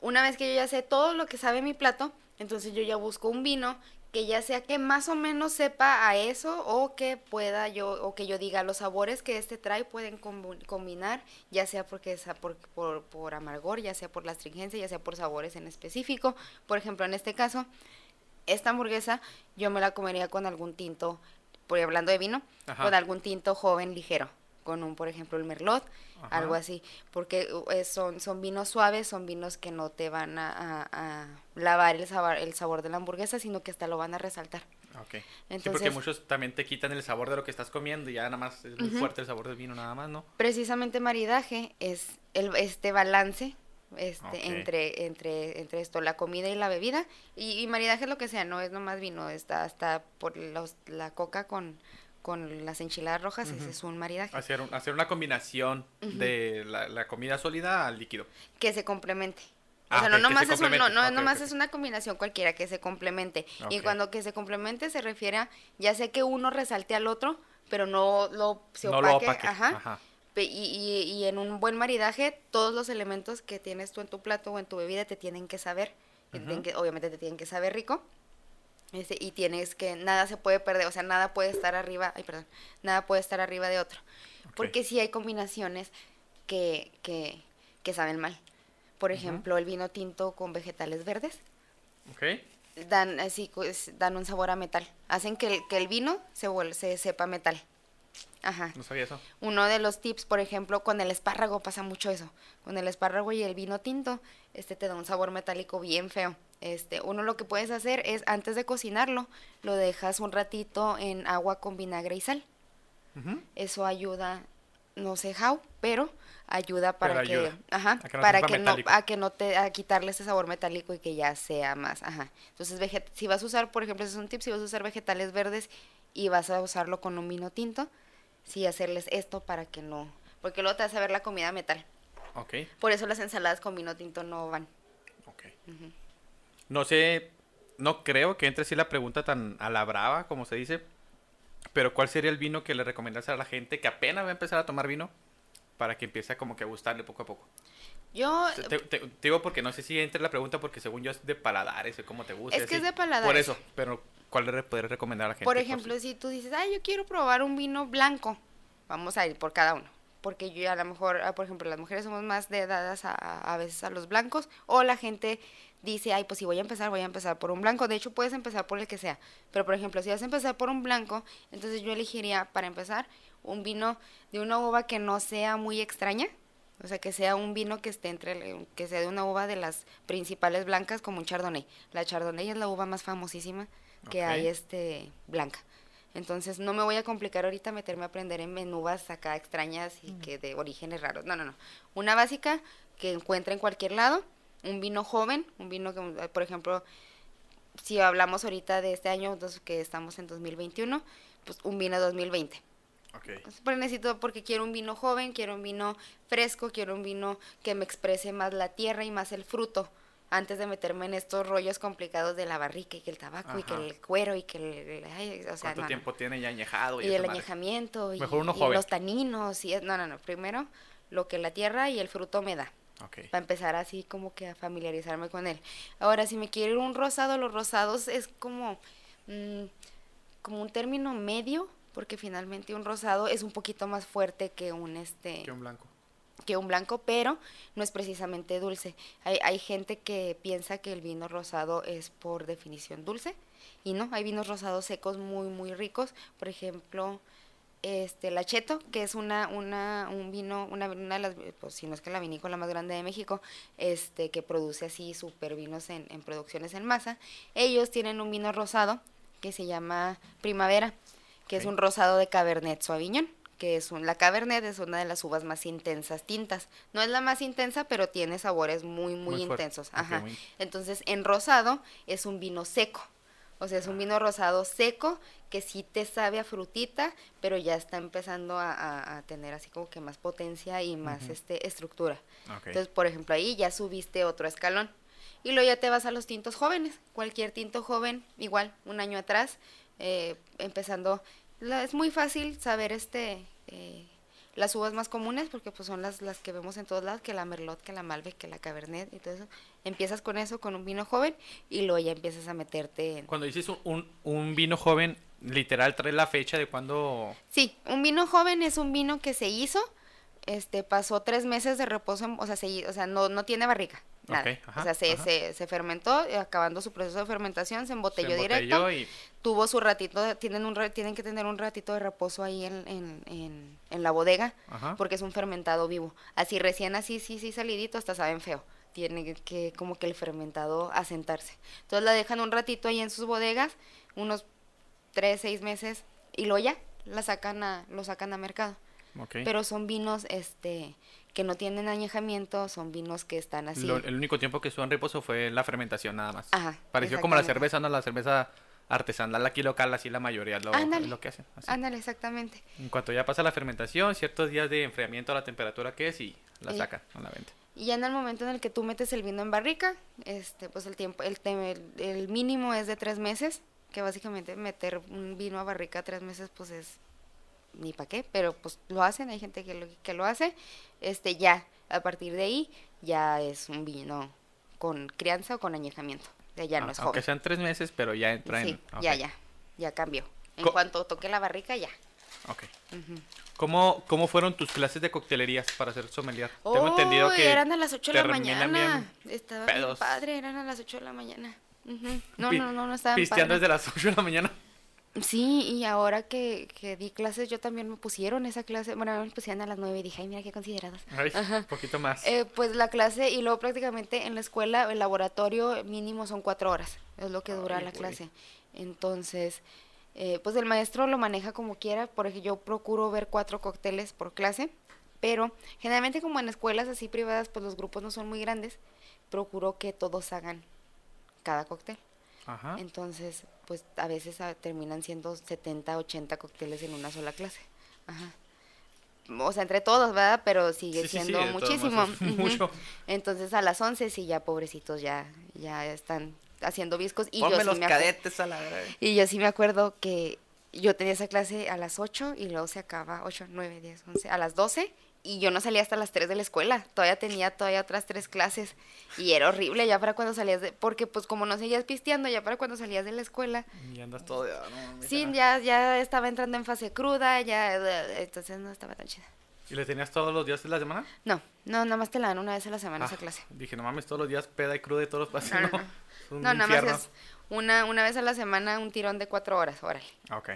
[0.00, 2.96] una vez que yo ya sé todo lo que sabe mi plato, entonces yo ya
[2.96, 3.76] busco un vino
[4.12, 8.14] que ya sea que más o menos sepa a eso o que pueda yo o
[8.14, 12.56] que yo diga los sabores que este trae pueden combinar, ya sea porque es por,
[12.56, 16.34] por, por amargor, ya sea por la astringencia, ya sea por sabores en específico.
[16.66, 17.66] Por ejemplo, en este caso,
[18.46, 19.20] esta hamburguesa
[19.54, 21.20] yo me la comería con algún tinto,
[21.68, 22.82] por hablando de vino, Ajá.
[22.82, 24.28] con algún tinto joven ligero,
[24.64, 25.84] con un, por ejemplo, el merlot,
[26.22, 26.38] Ajá.
[26.38, 30.50] algo así, porque uh, son, son vinos suaves, son vinos que no te van a,
[30.50, 34.14] a- a lavar el sabor, el sabor de la hamburguesa, sino que hasta lo van
[34.14, 34.62] a resaltar.
[35.00, 35.12] Ok.
[35.12, 38.14] sí, porque Entonces- muchos también te quitan el sabor de lo que estás comiendo y
[38.14, 38.98] ya nada más es muy Ujú.
[38.98, 40.24] fuerte el sabor del vino, nada más, ¿no?
[40.36, 43.56] Precisamente maridaje es el, este balance
[43.96, 44.34] este, Ok.
[44.44, 47.06] entre, entre, entre esto, la comida y la bebida.
[47.34, 50.76] Y, y maridaje es lo que sea, no es nomás vino, está hasta por los,
[50.86, 51.78] la coca con,
[52.22, 54.36] con las enchiladas rojas, ese es un maridaje.
[54.36, 58.26] Hacer, un- hacer una combinación de la, la comida sólida al líquido.
[58.58, 59.42] que se complemente.
[59.42, 62.52] O Ah, sea, no nomás, se es, un- no, no, nomás es una combinación cualquiera,
[62.52, 63.44] que se complemente.
[63.70, 67.40] Y cuando que se complemente se refiere a, ya sé que uno resalte al otro,
[67.68, 69.68] pero no lo se no lo opaque, ajá.
[69.76, 69.98] Ajá.
[70.36, 74.22] Y, y- y en un buen maridaje, todos los elementos que tienes tú en tu
[74.22, 75.92] plato o en tu bebida te tienen que saber.
[76.32, 76.62] Ujú.
[76.62, 78.04] que- obviamente te tienen que saber rico.
[78.92, 82.24] Este, y tienes que, nada se puede perder, o sea, nada puede estar arriba, ay,
[82.24, 82.46] perdón,
[82.82, 84.00] nada puede estar arriba de otro.
[84.56, 85.90] Porque sí hay combinaciones
[86.46, 87.40] que, que,
[87.84, 88.38] que saben mal.
[88.98, 91.38] Por ejemplo, el vino tinto con vegetales verdes
[92.12, 92.40] Ok.
[92.88, 94.86] dan así pues, dan un sabor a metal.
[95.08, 97.62] Hacen que el, que el vino se, se sepa metal.
[98.42, 98.72] Ajá.
[98.74, 99.20] No sabía eso.
[99.40, 102.30] Uno de los tips, por ejemplo, con el espárrago pasa mucho eso.
[102.64, 104.20] Con el espárrago y el vino tinto,
[104.54, 106.36] este te da un sabor metálico bien feo.
[106.62, 109.26] Este, uno lo que puedes hacer es antes de cocinarlo,
[109.62, 112.44] lo dejas un ratito en agua con vinagre y sal.
[113.16, 113.40] Ujú.
[113.56, 114.42] Eso ayuda,
[114.96, 116.10] no sé how, pero
[116.46, 117.58] ayuda para Pero que, ayuda.
[117.70, 120.46] ajá, A que no para que no, a que no te, a quitarle ese sabor
[120.46, 122.30] metálico y que ya sea más, ajá.
[122.50, 124.64] Entonces, veget- si vas a usar, por ejemplo, ese es un tip, si vas a
[124.64, 125.68] usar vegetales verdes
[126.14, 127.88] y vas a usarlo con un vino tinto,
[128.44, 130.12] sí hacerles esto para que no,
[130.42, 131.84] porque luego te vas a ver la comida metal.
[132.34, 132.54] Ok.
[132.78, 134.66] Por eso las ensaladas con vino tinto no van.
[135.26, 135.44] Ok.
[136.68, 137.30] No sé,
[137.78, 140.80] no creo que entre así la pregunta tan a la brava, como se dice.
[141.72, 144.32] Pero ¿cuál sería el vino que le recomendas a la gente que apenas va a
[144.32, 145.10] empezar a tomar vino
[145.76, 147.46] para que empiece a como que a gustarle poco a poco?
[148.12, 151.10] Yo, Te, te- te digo porque no sé si entre la pregunta porque según yo
[151.12, 152.56] es de paladares o cómo te gusta.
[152.56, 152.76] Es que así.
[152.76, 153.26] es de paladares.
[153.26, 155.44] Por eso, pero ¿cuál le puedes recomendar a la gente?
[155.44, 158.36] Por ejemplo, si tú dices, ay, yo quiero probar un vino blanco,
[158.88, 159.88] vamos a ir por cada uno.
[160.22, 163.14] Porque yo a lo mejor, ah, por ejemplo, las mujeres somos más de dadas a,
[163.14, 165.40] a veces a los blancos, o la gente
[165.82, 167.88] dice, ay, pues si voy a empezar, voy a empezar por un blanco.
[167.88, 169.18] De hecho, puedes empezar por el que sea.
[169.52, 173.06] Pero, por ejemplo, si vas a empezar por un blanco, entonces yo elegiría, para empezar,
[173.42, 173.98] un vino
[174.32, 176.26] de una uva que no sea muy extraña.
[176.82, 179.56] O sea, que sea un vino que esté entre, que sea de una uva de
[179.56, 181.66] las principales blancas como un chardonnay.
[181.92, 183.68] La chardonnay es la uva más famosísima
[184.08, 185.60] que hay este blanca.
[186.14, 189.94] Entonces no me voy a complicar ahorita meterme a aprender en, en uvas acá extrañas
[190.02, 191.24] y que de orígenes raros.
[191.24, 191.54] No, no, no.
[191.94, 192.60] Una básica
[192.98, 194.24] que encuentre en cualquier lado,
[194.64, 196.82] un vino joven, un vino que, por ejemplo,
[197.82, 201.02] si hablamos ahorita de este año, que estamos en 2021,
[201.44, 202.69] pues un vino 2020
[203.16, 203.42] Okay.
[203.64, 205.96] Pero necesito, porque quiero un vino joven, quiero un vino
[206.28, 209.90] fresco, quiero un vino que me exprese más la tierra y más el fruto,
[210.30, 213.64] antes de meterme en estos rollos complicados de la barrica y que el tabaco y
[213.64, 215.44] que el cuero y que el...
[215.48, 217.00] o sea, ¿Cuánto tiempo tiene ya añejado?
[217.00, 219.64] Y, y el añejamiento y, los taninos.
[219.64, 220.18] Y no, no, no.
[220.18, 220.66] Primero,
[221.10, 222.72] lo que la tierra y el fruto me da.
[223.06, 223.26] Okay.
[223.28, 225.58] Para empezar así como que a familiarizarme con él.
[225.98, 228.78] Ahora, si me quiero ir un rosado, los rosados es como,
[229.26, 229.64] mm,
[230.42, 234.96] como un término medio porque finalmente un rosado es un poquito más fuerte que un
[234.96, 235.86] este que un blanco.
[236.46, 237.38] que un blanco pero
[237.74, 238.94] no es precisamente dulce.
[239.24, 243.34] Hay, hay gente que piensa que el vino rosado es por definición dulce
[243.84, 246.14] y no hay vinos rosados secos muy muy ricos.
[246.38, 247.20] Por ejemplo
[247.82, 251.86] este la Cheto, que es una, una, un vino, una, una, de las, pues si
[251.86, 253.40] no es que la vinícola más grande de México,
[253.78, 257.18] este, que produce así super vinos en, en producciones en masa.
[257.54, 259.00] Ellos tienen un vino rosado
[259.40, 260.92] que se llama Primavera
[261.50, 263.28] que es un rosado de Cabernet Sauvignon,
[263.58, 266.68] que es un, la Cabernet es una de las uvas más intensas tintas.
[266.92, 269.90] No es la más intensa, pero tiene sabores muy, muy, intensos.
[269.92, 270.22] Ajá.
[270.60, 273.04] Entonces, en rosado es un vino seco.
[273.58, 275.18] O sea, es un vino rosado seco
[275.50, 280.00] que sí te sabe a frutita, pero ya está empezando a, tener así como que
[280.00, 282.20] más potencia y más este estructura.
[282.46, 284.88] Entonces, por ejemplo, ahí ya subiste otro escalón.
[285.42, 286.94] Y luego ya te vas a los tintos jóvenes.
[287.12, 289.58] Cualquier tinto joven, igual, un año atrás,
[290.02, 291.22] eh, empezando
[291.60, 294.06] es muy fácil saber este eh,
[294.54, 297.34] las uvas más comunes porque pues son las, las que vemos en todos lados, que
[297.34, 299.48] la Merlot, que la Malbec, que la Cabernet y todo eso.
[299.84, 301.34] Empiezas con eso, con un vino joven
[301.68, 303.26] y luego ya empiezas a meterte en...
[303.26, 307.34] Cuando dices un, un vino joven, literal trae la fecha de cuando...
[307.48, 309.80] Sí, un vino joven es un vino que se hizo,
[310.46, 314.02] este pasó tres meses de reposo, o sea, se, o sea no, no tiene barrica
[314.30, 318.90] o sea, se, se, se, fermentó, acabando su proceso de fermentación, se embotelló, directo.
[318.90, 319.06] Y...
[319.42, 323.78] Tuvo su ratito, tienen, un, tienen que tener un ratito de reposo ahí en, en,
[323.90, 324.54] en, la bodega,
[324.96, 326.14] porque es un fermentado vivo.
[326.34, 328.62] Así recién así, sí, sí, salidito, hasta saben feo.
[328.92, 331.56] Tiene que como que el fermentado asentarse.
[331.82, 333.72] Entonces la dejan un ratito ahí en sus bodegas,
[334.14, 334.44] unos
[335.12, 336.04] tres, seis meses,
[336.36, 336.76] y luego ya
[337.06, 338.76] la sacan a, lo sacan a mercado.
[339.32, 340.94] Pero son vinos, este,
[341.32, 343.88] que no tienen añejamiento, son vinos que están así.
[343.88, 346.48] el único tiempo que estuvo en reposo fue la fermentación nada más.
[346.52, 346.76] Ajá.
[346.92, 347.88] Pareció como la cerveza, ¿no?
[347.88, 348.50] La cerveza
[348.88, 351.46] artesanal aquí local, así la mayoría lo, lo que hacen.
[351.66, 352.62] Ándale, exactamente.
[352.78, 356.20] En cuanto ya pasa la fermentación, ciertos días de enfriamiento a la temperatura que es
[356.20, 357.52] y la sacan a la venta.
[357.76, 360.68] Y ya en el momento en el que tú metes el vino en barrica, este,
[360.68, 361.38] pues el tiempo, el,
[361.98, 363.62] el mínimo es de tres meses,
[363.92, 366.98] que básicamente meter un vino a barrica tres meses, pues es
[367.74, 370.54] ni para qué, pero pues lo hacen, hay gente que lo, que lo hace,
[371.00, 372.70] este ya, a partir de ahí,
[373.02, 374.30] ya es un vino
[374.78, 378.32] con crianza o con añejamiento, ya no ah, es Aunque sean tres meses, pero ya
[378.32, 379.32] entra sí, ya, ya,
[379.78, 380.24] ya cambió.
[380.56, 381.88] En cuanto toque la barrica, ya.
[382.48, 382.64] Ok.
[383.56, 386.50] ¿Cómo, ¿Cómo fueron tus clases de coctelerías para ser sommelier?
[386.62, 389.04] Tengo entendido que eran a las 8 de la mañana.
[389.28, 391.54] Estaba bien padre, eran a las 8 de la mañana.
[392.36, 394.50] No, no, no, no estaban Pisteando desde las 8 de la mañana.
[395.20, 398.94] Sí, y ahora que, que, di clases, yo también me pusieron esa clase.
[398.94, 401.02] Bueno, me pusieron a las nueve y dije, ay, mira qué consideradas.
[401.10, 402.24] Ay, un poquito más.
[402.26, 406.70] Eh, pues la clase, y luego prácticamente en la escuela, el laboratorio mínimo son cuatro
[406.70, 408.30] horas, es lo que dura la clase.
[408.72, 409.62] Entonces,
[410.14, 414.12] eh, pues el maestro lo maneja como quiera, por ejemplo, yo procuro ver cuatro cócteles
[414.12, 414.70] por clase,
[415.18, 415.50] pero
[415.80, 418.78] generalmente como en escuelas así privadas, pues los grupos no son muy grandes,
[419.28, 420.62] procuro que todos hagan
[421.42, 421.98] cada cóctel.
[422.54, 422.76] Ajá.
[422.78, 427.60] Entonces, pues a veces ah, terminan siendo 70, 80 cócteles en una sola clase.
[428.06, 428.32] Ajá.
[429.38, 430.42] O sea, entre todos, ¿verdad?
[430.44, 432.06] Pero sigue siendo muchísimo.
[432.20, 432.70] Mucho.
[433.06, 437.74] Entonces a las 11 sí ya pobrecitos ya ya están haciendo viscos y yo los
[437.74, 438.60] sí me cadetes a la
[438.98, 440.38] Y yo sí me acuerdo que
[440.72, 444.28] yo tenía esa clase a las 8 y luego se acaba 8, 9, 10, 11,
[444.28, 444.92] a las 12
[445.22, 448.28] y yo no salía hasta las 3 de la escuela, todavía tenía todavía otras tres
[448.28, 448.74] clases
[449.18, 452.42] y era horrible ya para cuando salías de, porque pues como no seguías pisteando, ya
[452.42, 453.66] para cuando salías de la escuela.
[453.92, 457.76] Y andas todo ya, no, Sí, ya, ya estaba entrando en fase cruda, ya,
[458.18, 459.26] entonces no estaba tan chida.
[459.68, 461.06] ¿Y le tenías todos los días de la semana?
[461.24, 463.44] No, no, nada más te la dan una vez a la semana esa ah, clase.
[463.50, 466.54] Dije, no mames, todos los días peda y cruda y todos los pasos, no, no,
[466.54, 467.10] nada más es
[467.50, 470.04] una, una vez a la semana un tirón de cuatro horas, órale.
[470.32, 470.50] Ok.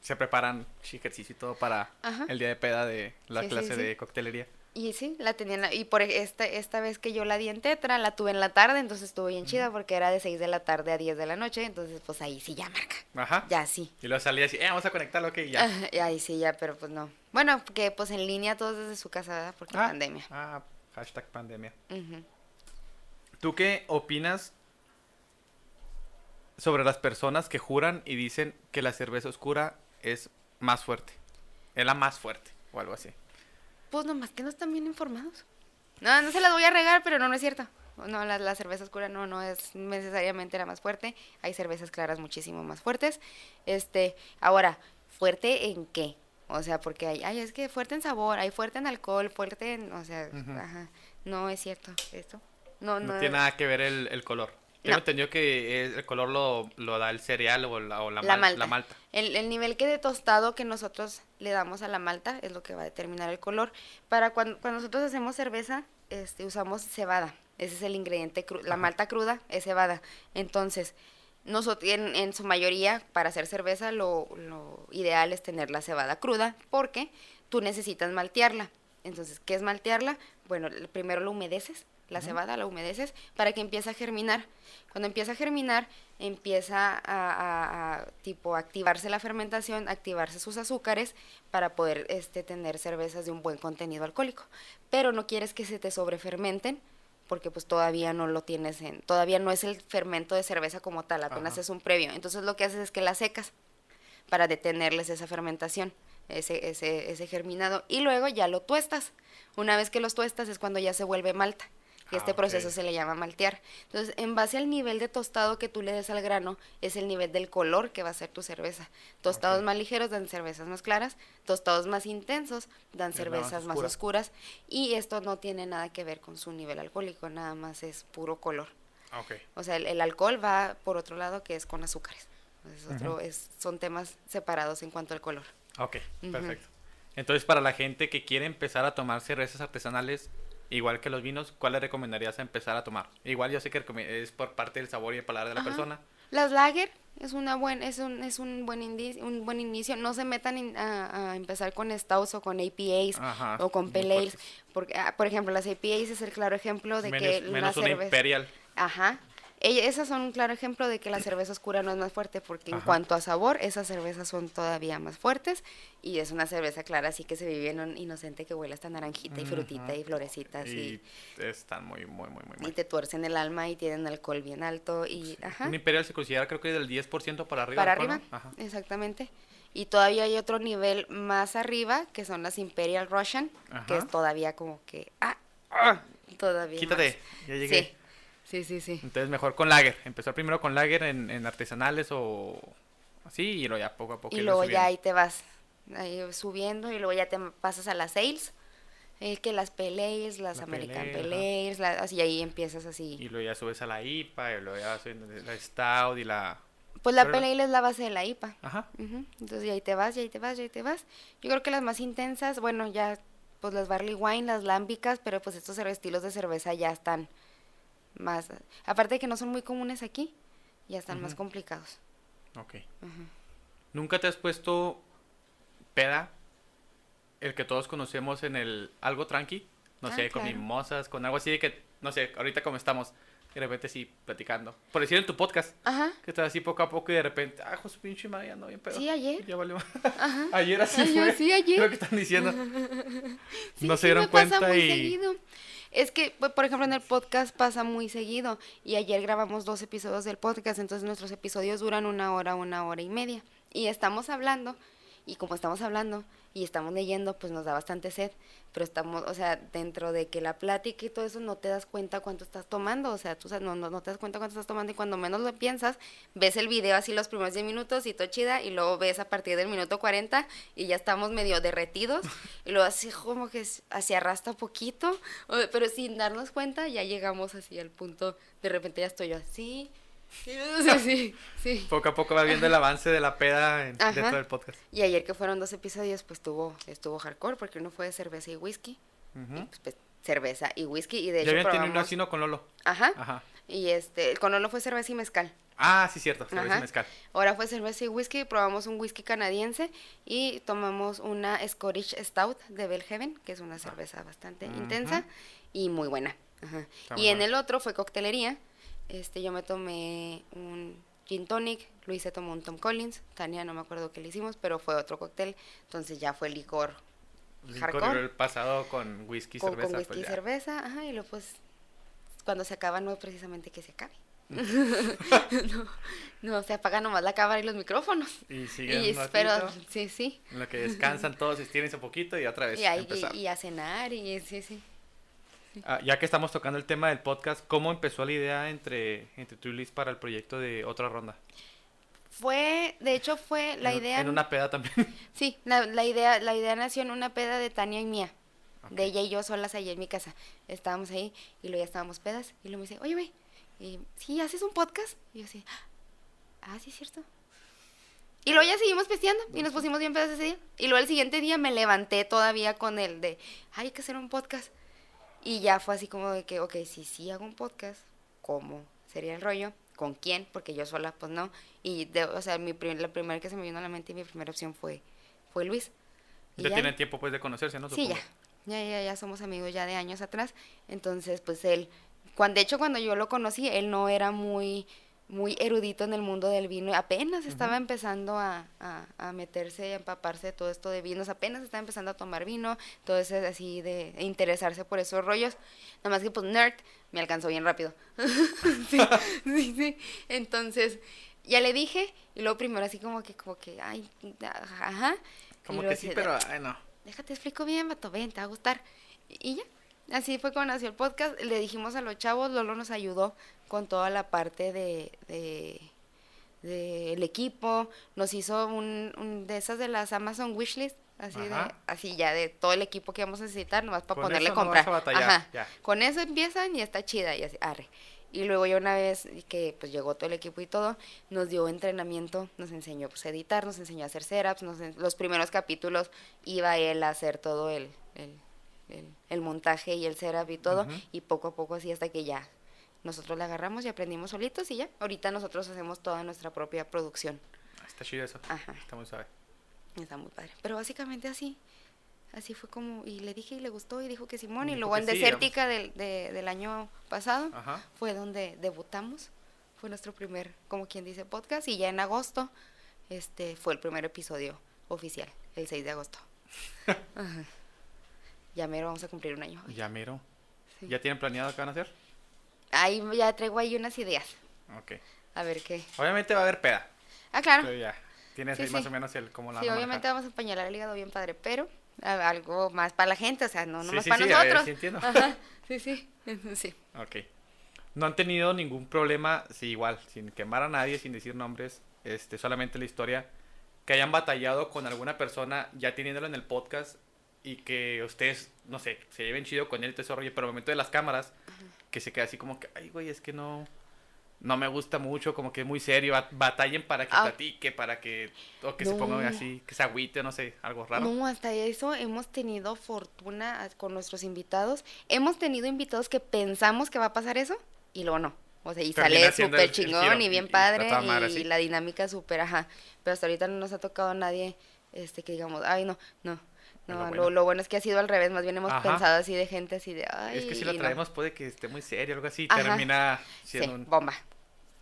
[0.00, 1.90] Se preparan ejercicio y todo para
[2.28, 4.46] el día de peda de la clase de coctelería.
[4.74, 7.48] Y sí, la tenía en la- y por esta, esta vez que yo la di
[7.48, 10.38] en tetra, la tuve en la tarde, entonces estuvo bien chida porque era de 6
[10.38, 12.94] de la tarde a 10 de la noche, entonces pues ahí sí ya marca.
[13.16, 13.44] Ajá.
[13.48, 13.92] Ya sí.
[14.02, 15.64] Y luego salía así, eh, vamos a conectarlo, ok, ya.
[15.64, 17.10] Ajá, y ahí sí ya, pero pues no.
[17.32, 19.54] Bueno, que pues en línea todos desde su casa, ¿verdad?
[19.58, 20.24] Porque Ah, pandemia.
[20.30, 20.62] Ah,
[20.94, 21.72] hashtag pandemia.
[21.90, 22.22] Ujú.
[23.40, 24.52] ¿Tú qué opinas
[26.58, 30.28] sobre las personas que juran y dicen que la cerveza oscura es
[30.60, 31.12] más fuerte?
[31.74, 33.10] Es la más fuerte o algo así.
[33.90, 35.46] Pues nomás que no están bien informados.
[36.00, 37.66] No, no se las voy a regar, pero no, no es cierto.
[38.06, 41.16] No, la, la cerveza oscura no, no es necesariamente la más fuerte.
[41.42, 43.18] Hay cervezas claras muchísimo más fuertes.
[43.66, 44.78] Este, ahora,
[45.08, 46.16] ¿fuerte en qué?
[46.48, 49.74] O sea, porque hay, ay, es que fuerte en sabor, hay fuerte en alcohol, fuerte
[49.74, 50.88] en, o sea, ajá.
[51.24, 52.40] No es cierto esto.
[52.80, 53.20] No, No, no.
[53.20, 54.52] tiene nada que ver el, el color.
[54.82, 54.98] Tengo No.
[54.98, 58.40] entendido que el color lo, lo da el cereal o la, o la, la mal-
[58.40, 58.58] malta.
[58.58, 58.96] la malta.
[59.12, 62.62] El, el nivel que de tostado que nosotros le damos a la malta es lo
[62.62, 63.72] que va a determinar el color.
[64.08, 67.34] Para cuando, cuando nosotros hacemos cerveza, este, usamos cebada.
[67.58, 70.00] Ese es el ingrediente cru- La malta cruda es cebada.
[70.34, 70.94] Entonces,
[71.44, 76.20] nosotros, en, en su mayoría, para hacer cerveza, lo, lo ideal es tener la cebada
[76.20, 77.10] cruda porque
[77.48, 78.70] tú necesitas maltearla.
[79.02, 80.18] Entonces, ¿qué es maltearla?
[80.46, 84.46] Bueno, primero lo humedeces, la cebada la humedeces para que empiece a germinar.
[84.92, 85.88] Cuando empieza a germinar,
[86.18, 91.14] empieza a, a- a, tipo activarse la fermentación, activarse sus azúcares
[91.50, 94.44] para poder este, tener cervezas de un buen contenido alcohólico.
[94.90, 96.80] Pero no quieres que se te sobrefermenten
[97.28, 101.04] porque pues todavía no lo tienes en, todavía no es el fermento de cerveza como
[101.04, 101.60] tal, apenas Ajá.
[101.60, 102.10] es un previo.
[102.12, 103.52] Entonces lo que haces es que la secas
[104.30, 105.92] para detenerles esa fermentación,
[106.30, 109.12] ese, ese, ese germinado, y luego ya lo tuestas.
[109.56, 111.66] Una vez que los tuestas es cuando ya se vuelve malta.
[112.10, 112.36] Y Ah, este ok.
[112.38, 113.60] proceso se le llama maltear.
[113.84, 117.06] Entonces, en base al nivel de tostado que tú le des al grano, es el
[117.06, 118.88] nivel del color que va a ser tu cerveza.
[119.20, 123.86] Tostados más ligeros dan cervezas más claras, tostados más intensos dan más cervezas más oscura.
[124.20, 124.32] oscuras.
[124.68, 128.36] Y esto no tiene nada que ver con su nivel alcohólico, nada más es puro
[128.36, 128.68] color.
[129.10, 129.32] Ah, Ok.
[129.54, 132.26] O sea, el, el alcohol va por otro lado que es con azúcares.
[132.74, 135.44] Es otro, es, son temas separados en cuanto al color.
[135.78, 136.66] Ok, perfecto.
[137.16, 140.28] Entonces, para la gente que quiere empezar a tomar cervezas artesanales,
[140.70, 143.08] igual que los vinos, ¿cuál le recomendarías empezar a tomar?
[143.24, 143.84] Igual yo sé que
[144.22, 145.68] es por parte del sabor y el paladar de la Ajá.
[145.70, 146.00] persona.
[146.30, 146.90] Las lager
[147.20, 149.96] es una buen es un es un buen indi- un buen inicio.
[149.96, 153.90] No se metan in- a, a empezar con stouts o con APAs Ajá, o con
[153.90, 154.30] pale
[154.74, 157.58] porque ah, por ejemplo las APAs es el claro ejemplo de menos que menos la
[157.60, 158.48] una cerveza Imperial.
[158.76, 159.18] Ajá.
[159.60, 162.70] Esas son un claro ejemplo de que la cerveza oscura no es más fuerte, porque
[162.70, 162.86] en Ajá.
[162.86, 165.64] cuanto a sabor, esas cervezas son todavía más fuertes
[166.00, 168.88] y es una cerveza clara, así que se vive en un inocente que huele hasta
[168.88, 171.02] naranjita y frutita y florecitas Y y,
[171.42, 172.72] están muy, muy, muy, muy y mal.
[172.72, 176.46] te tuercen el alma y tienen alcohol bien alto y ajá, Un Imperial se considera
[176.46, 177.80] creo que del 10% para arriba.
[177.82, 178.20] para arriba.
[178.30, 178.52] Ajá.
[178.58, 179.28] exactamente.
[179.74, 183.50] Y todavía hay otro nivel más arriba, que son las Imperial Russian,
[183.86, 185.36] que es todavía como que, ah,
[185.70, 186.02] ah,
[186.38, 187.48] todavía Quítate, más.
[187.48, 187.82] ya llegué.
[187.82, 187.92] Sí,
[188.48, 189.00] sí, sí, sí.
[189.02, 189.96] Entonces mejor con lager.
[190.04, 192.58] Empezar primero con lager en, en artesanales o
[193.24, 194.36] así y luego ya poco a poco.
[194.36, 194.86] y luego ya subiendo.
[194.86, 195.42] ahí te vas
[195.96, 198.52] ahí subiendo y luego ya te pasas a las sales
[199.20, 201.12] eh, que las peleas las La American ajá.
[201.12, 204.78] Peleas la- así ahí empiezas así Y luego ya subes a la IPA y luego
[204.78, 206.58] ya subes la Stout y la...
[207.02, 208.88] pues la pero Ale es la base de la IPA Ajá.
[208.98, 211.04] Ujú, entonces y ahí te vas y ahí te vas y ahí te vas
[211.42, 213.18] yo creo que las más intensas bueno ya
[213.60, 217.28] pues las barley wine las lámbicas pero pues estos estilos de cerveza ya están
[218.18, 218.48] más
[218.84, 220.34] aparte de que no son muy comunes aquí
[220.88, 221.98] ya están más complicados
[222.56, 222.74] Ok.
[223.92, 225.00] ¿Nunca te has puesto
[225.94, 226.30] peda?
[227.40, 229.68] El que todos conocemos en el algo tranqui.
[230.00, 233.12] No Ah, sé, con mimosas, con algo así de que, no sé, ahorita como estamos,
[233.60, 234.74] de repente sí, platicando.
[234.92, 237.62] Por decir en tu podcast, ajá que estás así poco a poco y de repente,
[237.62, 238.98] ah, José pinche madre, ando bien pedo.
[238.98, 239.44] Sí, ayer.
[239.46, 239.76] Ya valió.
[239.76, 241.32] ajá ayer así fue.
[241.34, 241.76] sí, ayer.
[241.76, 242.52] Creo que están diciendo.
[243.76, 244.90] Sí, no sí se dieron me pasa cuenta muy y...
[244.90, 245.34] seguido.
[245.90, 248.58] Es que, pues, por ejemplo, en el podcast pasa muy seguido.
[248.84, 253.00] Y ayer grabamos dos episodios del podcast, entonces nuestros episodios duran una hora, una hora
[253.00, 253.42] y media.
[253.72, 254.76] Y estamos hablando,
[255.28, 256.24] y como estamos hablando
[256.54, 258.32] y estamos leyendo, pues nos da bastante sed.
[258.72, 261.84] Pero estamos, o sea, dentro de que la plática y todo eso no te das
[261.84, 263.12] cuenta cuánto estás tomando.
[263.12, 265.18] O sea, tú sabes, no, no, no te das cuenta cuánto estás tomando y cuando
[265.18, 265.98] menos lo piensas,
[266.34, 269.26] ves el video así los primeros 10 minutos y todo chida y luego ves a
[269.26, 272.24] partir del minuto 40 y ya estamos medio derretidos
[272.64, 275.18] y luego así como que así arrastra poquito,
[275.72, 279.90] pero sin darnos cuenta ya llegamos así al punto, de repente ya estoy yo así.
[280.30, 280.52] Sí,
[281.02, 281.86] sí, sí.
[281.90, 284.78] Poco a poco vas viendo el avance de la peda en- dentro del podcast.
[284.92, 288.50] Y ayer que fueron dos episodios, pues estuvo, estuvo hardcore porque uno fue de cerveza
[288.50, 288.98] y whisky.
[289.34, 291.96] Y, pues, pues, cerveza y whisky y de Ya hecho uno probamos...
[292.04, 292.28] así, ¿no?
[292.28, 292.64] Con Lolo.
[292.84, 293.12] Ajá.
[293.16, 293.42] Ajá.
[293.68, 295.52] Y este, con Lolo fue cerveza y mezcal.
[295.76, 296.78] Ah, sí, cierto, cerveza Ajá.
[296.78, 297.06] y mezcal.
[297.32, 299.90] Ahora fue cerveza y whisky, probamos un whisky canadiense
[300.24, 305.24] y tomamos una Scottish Stout de Belhaven, que es una cerveza bastante intensa
[305.72, 306.34] y muy buena.
[306.62, 306.86] Ajá.
[307.16, 307.44] Y en buena.
[307.44, 308.56] el otro fue coctelería.
[309.08, 310.96] Este, yo me tomé un
[311.26, 314.56] gin tonic, Luis se tomó un Tom Collins, Tania no me acuerdo qué le hicimos,
[314.56, 316.94] pero fue otro cóctel, entonces ya fue licor
[317.66, 319.88] Licor el pasado con whisky y con, cerveza.
[319.88, 320.28] con whisky pues y ya.
[320.28, 321.54] cerveza, ajá, y luego pues
[322.44, 324.12] cuando se acaba no es precisamente que se acabe.
[324.48, 325.86] no,
[326.40, 328.30] no, se apaga nomás la cámara y los micrófonos.
[328.48, 329.50] Y siguen Y espero,
[329.90, 330.40] sí, sí.
[330.52, 333.34] en lo que descansan todos, estirense un poquito y otra vez Y, ahí- empezar.
[333.34, 334.82] y, y a cenar y sí, sí.
[335.86, 339.56] Ah, ya que estamos tocando el tema del podcast, ¿cómo empezó la idea entre, entre
[339.56, 341.36] tú y Liz para el proyecto de otra ronda?
[342.30, 344.20] Fue, de hecho fue la En- idea.
[344.20, 344.94] En una peda también.
[345.34, 348.30] Sí, la, la idea, la idea nació en una peda de Tania y mía.
[348.90, 350.34] De ella y yo solas allá en mi casa.
[350.66, 352.54] Estábamos ahí y luego ya estábamos pedas.
[352.64, 353.32] Y luego me dice, oye, güey,
[353.80, 355.18] y, ¿sí haces un podcast?
[355.34, 355.62] Y yo así,
[356.62, 357.22] ah, sí, es cierto.
[358.44, 360.56] Y luego ya seguimos pisteando y nos pusimos bien pedas ese día.
[360.78, 363.36] Y luego el siguiente día me levanté todavía con el de,
[363.74, 364.68] "Ay, hay que hacer un podcast.
[365.44, 368.00] Y ya fue así como de que, ok, si sí hago un podcast,
[368.42, 369.72] ¿cómo sería el rollo?
[369.96, 370.46] ¿Con quién?
[370.52, 371.50] Porque yo sola, pues no.
[371.82, 374.12] Y, de, o sea, mi prim- la primera que se me vino a la mente
[374.12, 375.00] y mi primera opción fue,
[375.52, 375.90] fue Luis.
[376.56, 377.88] Y Ya, tienen tiempo pues de conocerse, ¿no?
[377.88, 378.16] Sí, ya.
[378.66, 380.54] Ya, ya, ya somos amigos ya de años atrás.
[380.88, 381.88] Entonces, pues él,
[382.34, 384.86] cuando, de hecho, cuando yo lo conocí, él no era muy,
[385.28, 386.94] muy erudito en el mundo del vino.
[386.94, 391.28] Apenas estaba empezando a, a, a meterse, a empaparse de todo esto de vinos.
[391.28, 392.78] Apenas estaba empezando a tomar vino.
[393.04, 395.56] Todo eso así de interesarse por esos rollos.
[395.98, 396.74] Nada más que, pues, nerd,
[397.12, 397.92] me alcanzó bien rápido.
[398.90, 398.98] sí,
[399.44, 399.98] sí, sí.
[400.28, 400.98] Entonces,
[401.44, 402.14] ya le dije.
[402.34, 404.08] Y luego primero así como que, como que, ay,
[404.80, 405.14] ajá.
[405.64, 406.76] y Como que sí, así pero ay, no.
[407.04, 408.82] déjate explico bien, vato, ven, te va a gustar.
[409.28, 409.64] Y, y ya,
[410.12, 411.40] así fue como nació el podcast.
[411.40, 413.34] Le dijimos a los chavos, Lolo nos ayudó
[413.68, 415.80] con toda la parte de, de,
[416.62, 421.54] de el equipo, nos hizo un, un de esas de las Amazon Wishlist, así de,
[421.86, 424.54] así ya de todo el equipo que vamos a necesitar, nomás para Con ponerle no
[424.54, 424.88] comprar.
[424.88, 425.48] Ajá.
[425.52, 425.68] ya.
[425.82, 427.88] Con eso empiezan y está chida y así, arre.
[428.30, 430.98] Y luego ya una vez que pues llegó todo el equipo y todo,
[431.30, 435.14] nos dio entrenamiento, nos enseñó pues a editar, nos enseñó a hacer setups, nos los
[435.14, 436.10] primeros capítulos
[436.44, 438.38] iba él a hacer todo el, el,
[438.88, 442.24] el- el montaje y el setup y todo, y poco a poco así hasta que
[442.24, 442.48] ya
[443.04, 447.40] nosotros le agarramos y aprendimos solitos y ya, ahorita nosotros hacemos toda nuestra propia producción.
[447.80, 448.38] Ah, Está chido eso.
[448.48, 448.72] Ajá.
[448.72, 449.26] Está muy suave.
[449.96, 450.50] Está muy padre.
[450.62, 451.56] Pero básicamente así.
[452.32, 454.80] Así fue como, y le dije y le gustó y dijo que Simón, y Dijo
[454.80, 457.82] luego en sí, Desértica del, de- del año pasado Ajá.
[457.98, 459.30] fue donde debutamos.
[459.76, 461.68] Fue nuestro primer, como quien dice, podcast.
[461.68, 462.50] Y ya en agosto
[463.08, 466.18] este fue el primer episodio oficial, el 6 de agosto.
[467.14, 467.44] Ajá.
[468.58, 469.62] Ya mero vamos a cumplir un año.
[469.68, 470.20] Ya miro.
[470.80, 470.88] Sí.
[470.88, 471.88] ¿Ya tienen planeado qué van a hacer?
[472.72, 474.24] Ahí ya traigo ahí unas ideas.
[474.76, 474.92] Ok.
[475.36, 475.80] A ver qué.
[475.96, 476.88] Obviamente va a haber peda.
[477.30, 477.62] Ah, claro.
[477.66, 477.94] Pero ya.
[478.34, 478.88] Tienes Sí, ahí más sí.
[478.88, 480.10] o menos el cómo la Sí, obviamente manejar.
[480.10, 481.68] vamos a empañalar el hígado bien padre, pero
[482.02, 484.64] algo más para la gente, o sea, no nomás para ver, nosotros.
[484.64, 484.98] sí entiendo.
[485.02, 485.36] Ajá,
[485.68, 486.08] sí, sí,
[486.56, 486.74] sí.
[486.96, 487.16] Ok.
[487.94, 492.38] No han tenido ningún problema, sí, igual, sin quemar a nadie, sin decir nombres, este,
[492.38, 493.26] solamente la historia,
[493.84, 496.96] que hayan batallado con alguna persona ya teniéndolo en el podcast
[497.42, 500.46] y que ustedes, no sé, se lleven chido con él y todo ese rollo, pero
[500.46, 501.32] al momento de las cámaras,
[501.90, 503.66] que se queda así como que, ay, güey, es que no,
[504.40, 507.22] no me gusta mucho, como que es muy serio, bat- batallen para que Ah.
[507.24, 508.30] platique, para que,
[508.62, 511.04] o que se pongan así, que se agüite, no sé, algo raro.
[511.06, 514.84] No, hasta eso hemos tenido fortuna a- con nuestros invitados.
[515.08, 517.56] Hemos tenido invitados que pensamos que va a pasar eso
[517.94, 518.34] y luego no.
[518.64, 522.06] O sea, y Termina sale súper chingón y bien y padre madre, y la dinámica
[522.08, 522.68] súper, ajá.
[523.02, 524.56] Pero hasta ahorita no nos ha tocado nadie
[524.92, 526.38] este que digamos, ay, no, no.
[526.88, 527.30] No, lo bueno.
[527.30, 528.82] lo bueno es que ha sido al revés, más bien hemos Ajá.
[528.82, 530.74] pensado así de gente así de, ay, es que si no".
[530.74, 532.62] traemos puede que esté muy serio, algo así, Ajá.
[532.62, 533.84] termina Sí, siendo un...
[533.84, 534.14] bomba.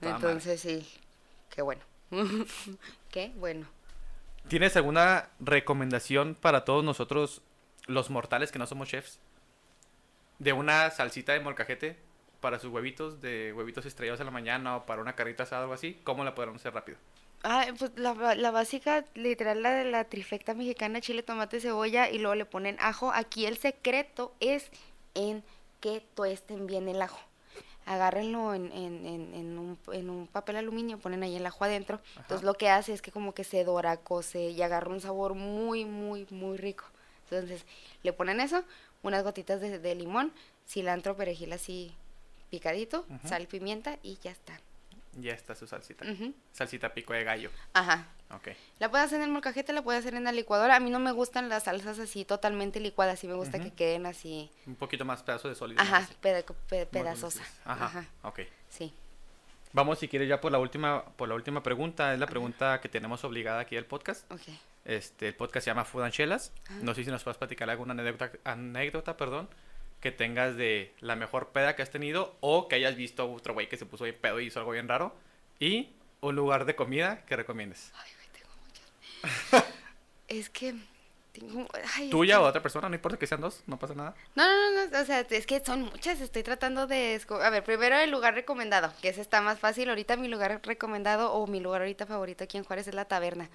[0.00, 0.86] Entonces sí,
[1.50, 1.82] qué bueno.
[3.10, 3.66] qué bueno.
[4.48, 7.42] ¿Tienes alguna recomendación para todos nosotros,
[7.86, 9.18] los mortales que no somos chefs?
[10.38, 11.96] De una salsita de molcajete
[12.40, 15.64] para sus huevitos, de huevitos estrellados en la mañana o para una carrita asada o
[15.64, 15.98] algo así.
[16.04, 16.98] ¿Cómo la podemos hacer rápido?
[17.42, 22.18] Ah, pues la, la básica, literal, la de la trifecta mexicana, chile, tomate, cebolla y
[22.18, 23.12] luego le ponen ajo.
[23.12, 24.70] Aquí el secreto es
[25.14, 25.44] en
[25.80, 27.20] que tuesten bien el ajo.
[27.84, 32.00] Agárrenlo en, en, en, en un, en un papel aluminio, ponen ahí el ajo adentro.
[32.16, 35.34] Entonces lo que hace es que como que se dora, cose y agarra un sabor
[35.34, 36.84] muy, muy, muy rico.
[37.30, 37.64] Entonces
[38.02, 38.64] le ponen eso,
[39.04, 40.32] unas gotitas de, de limón,
[40.66, 41.94] cilantro, perejil así
[42.50, 44.60] picadito, sal, pimienta y ya está.
[45.18, 46.04] Ya está su salsita.
[46.52, 47.50] Salsita pico de gallo.
[47.72, 48.06] Ajá.
[48.34, 48.48] Ok.
[48.80, 50.76] La puedes hacer en el molcajete, la puedes hacer en la licuadora.
[50.76, 54.04] A mí no me gustan las salsas así totalmente licuadas, sí me gusta que queden
[54.06, 55.80] así, Un poquito más pedazo de sólido.
[55.80, 57.42] ajá, peda- pe- Más pedazosa.
[57.64, 57.84] Ajá.
[57.86, 58.40] Ajá, Ok.
[58.68, 58.92] sí.
[59.72, 62.12] Vamos, si quieres, ya por la última, por la última pregunta.
[62.14, 64.30] Es la pregunta que tenemos obligada aquí del podcast.
[64.32, 64.40] Ok.
[64.86, 66.52] Este, el podcast se llama Food and Chelas.
[66.82, 69.48] No sé si nos puedes platicar alguna anécdota, anécdota, perdón,
[70.06, 73.54] que tengas de la mejor peda que has tenido o que hayas visto a otro
[73.54, 75.12] güey que se puso bien pedo y hizo algo bien raro.
[75.58, 75.88] Y
[76.20, 77.90] un lugar de comida que recomiendes.
[77.96, 78.52] Ay, güey, tengo
[79.50, 79.64] muchas.
[80.28, 80.76] es que
[81.32, 81.66] tengo...
[81.96, 84.14] ay, es Tuya que- o otra persona, no importa que sean dos, no pasa nada.
[84.36, 87.20] No, no, no, no, o sea, es que son muchas, estoy tratando de...
[87.42, 89.88] A ver, primero el lugar recomendado, que ese está más fácil.
[89.88, 93.50] Ahorita mi lugar recomendado o mi lugar ahorita favorito aquí en Juárez es la taberna.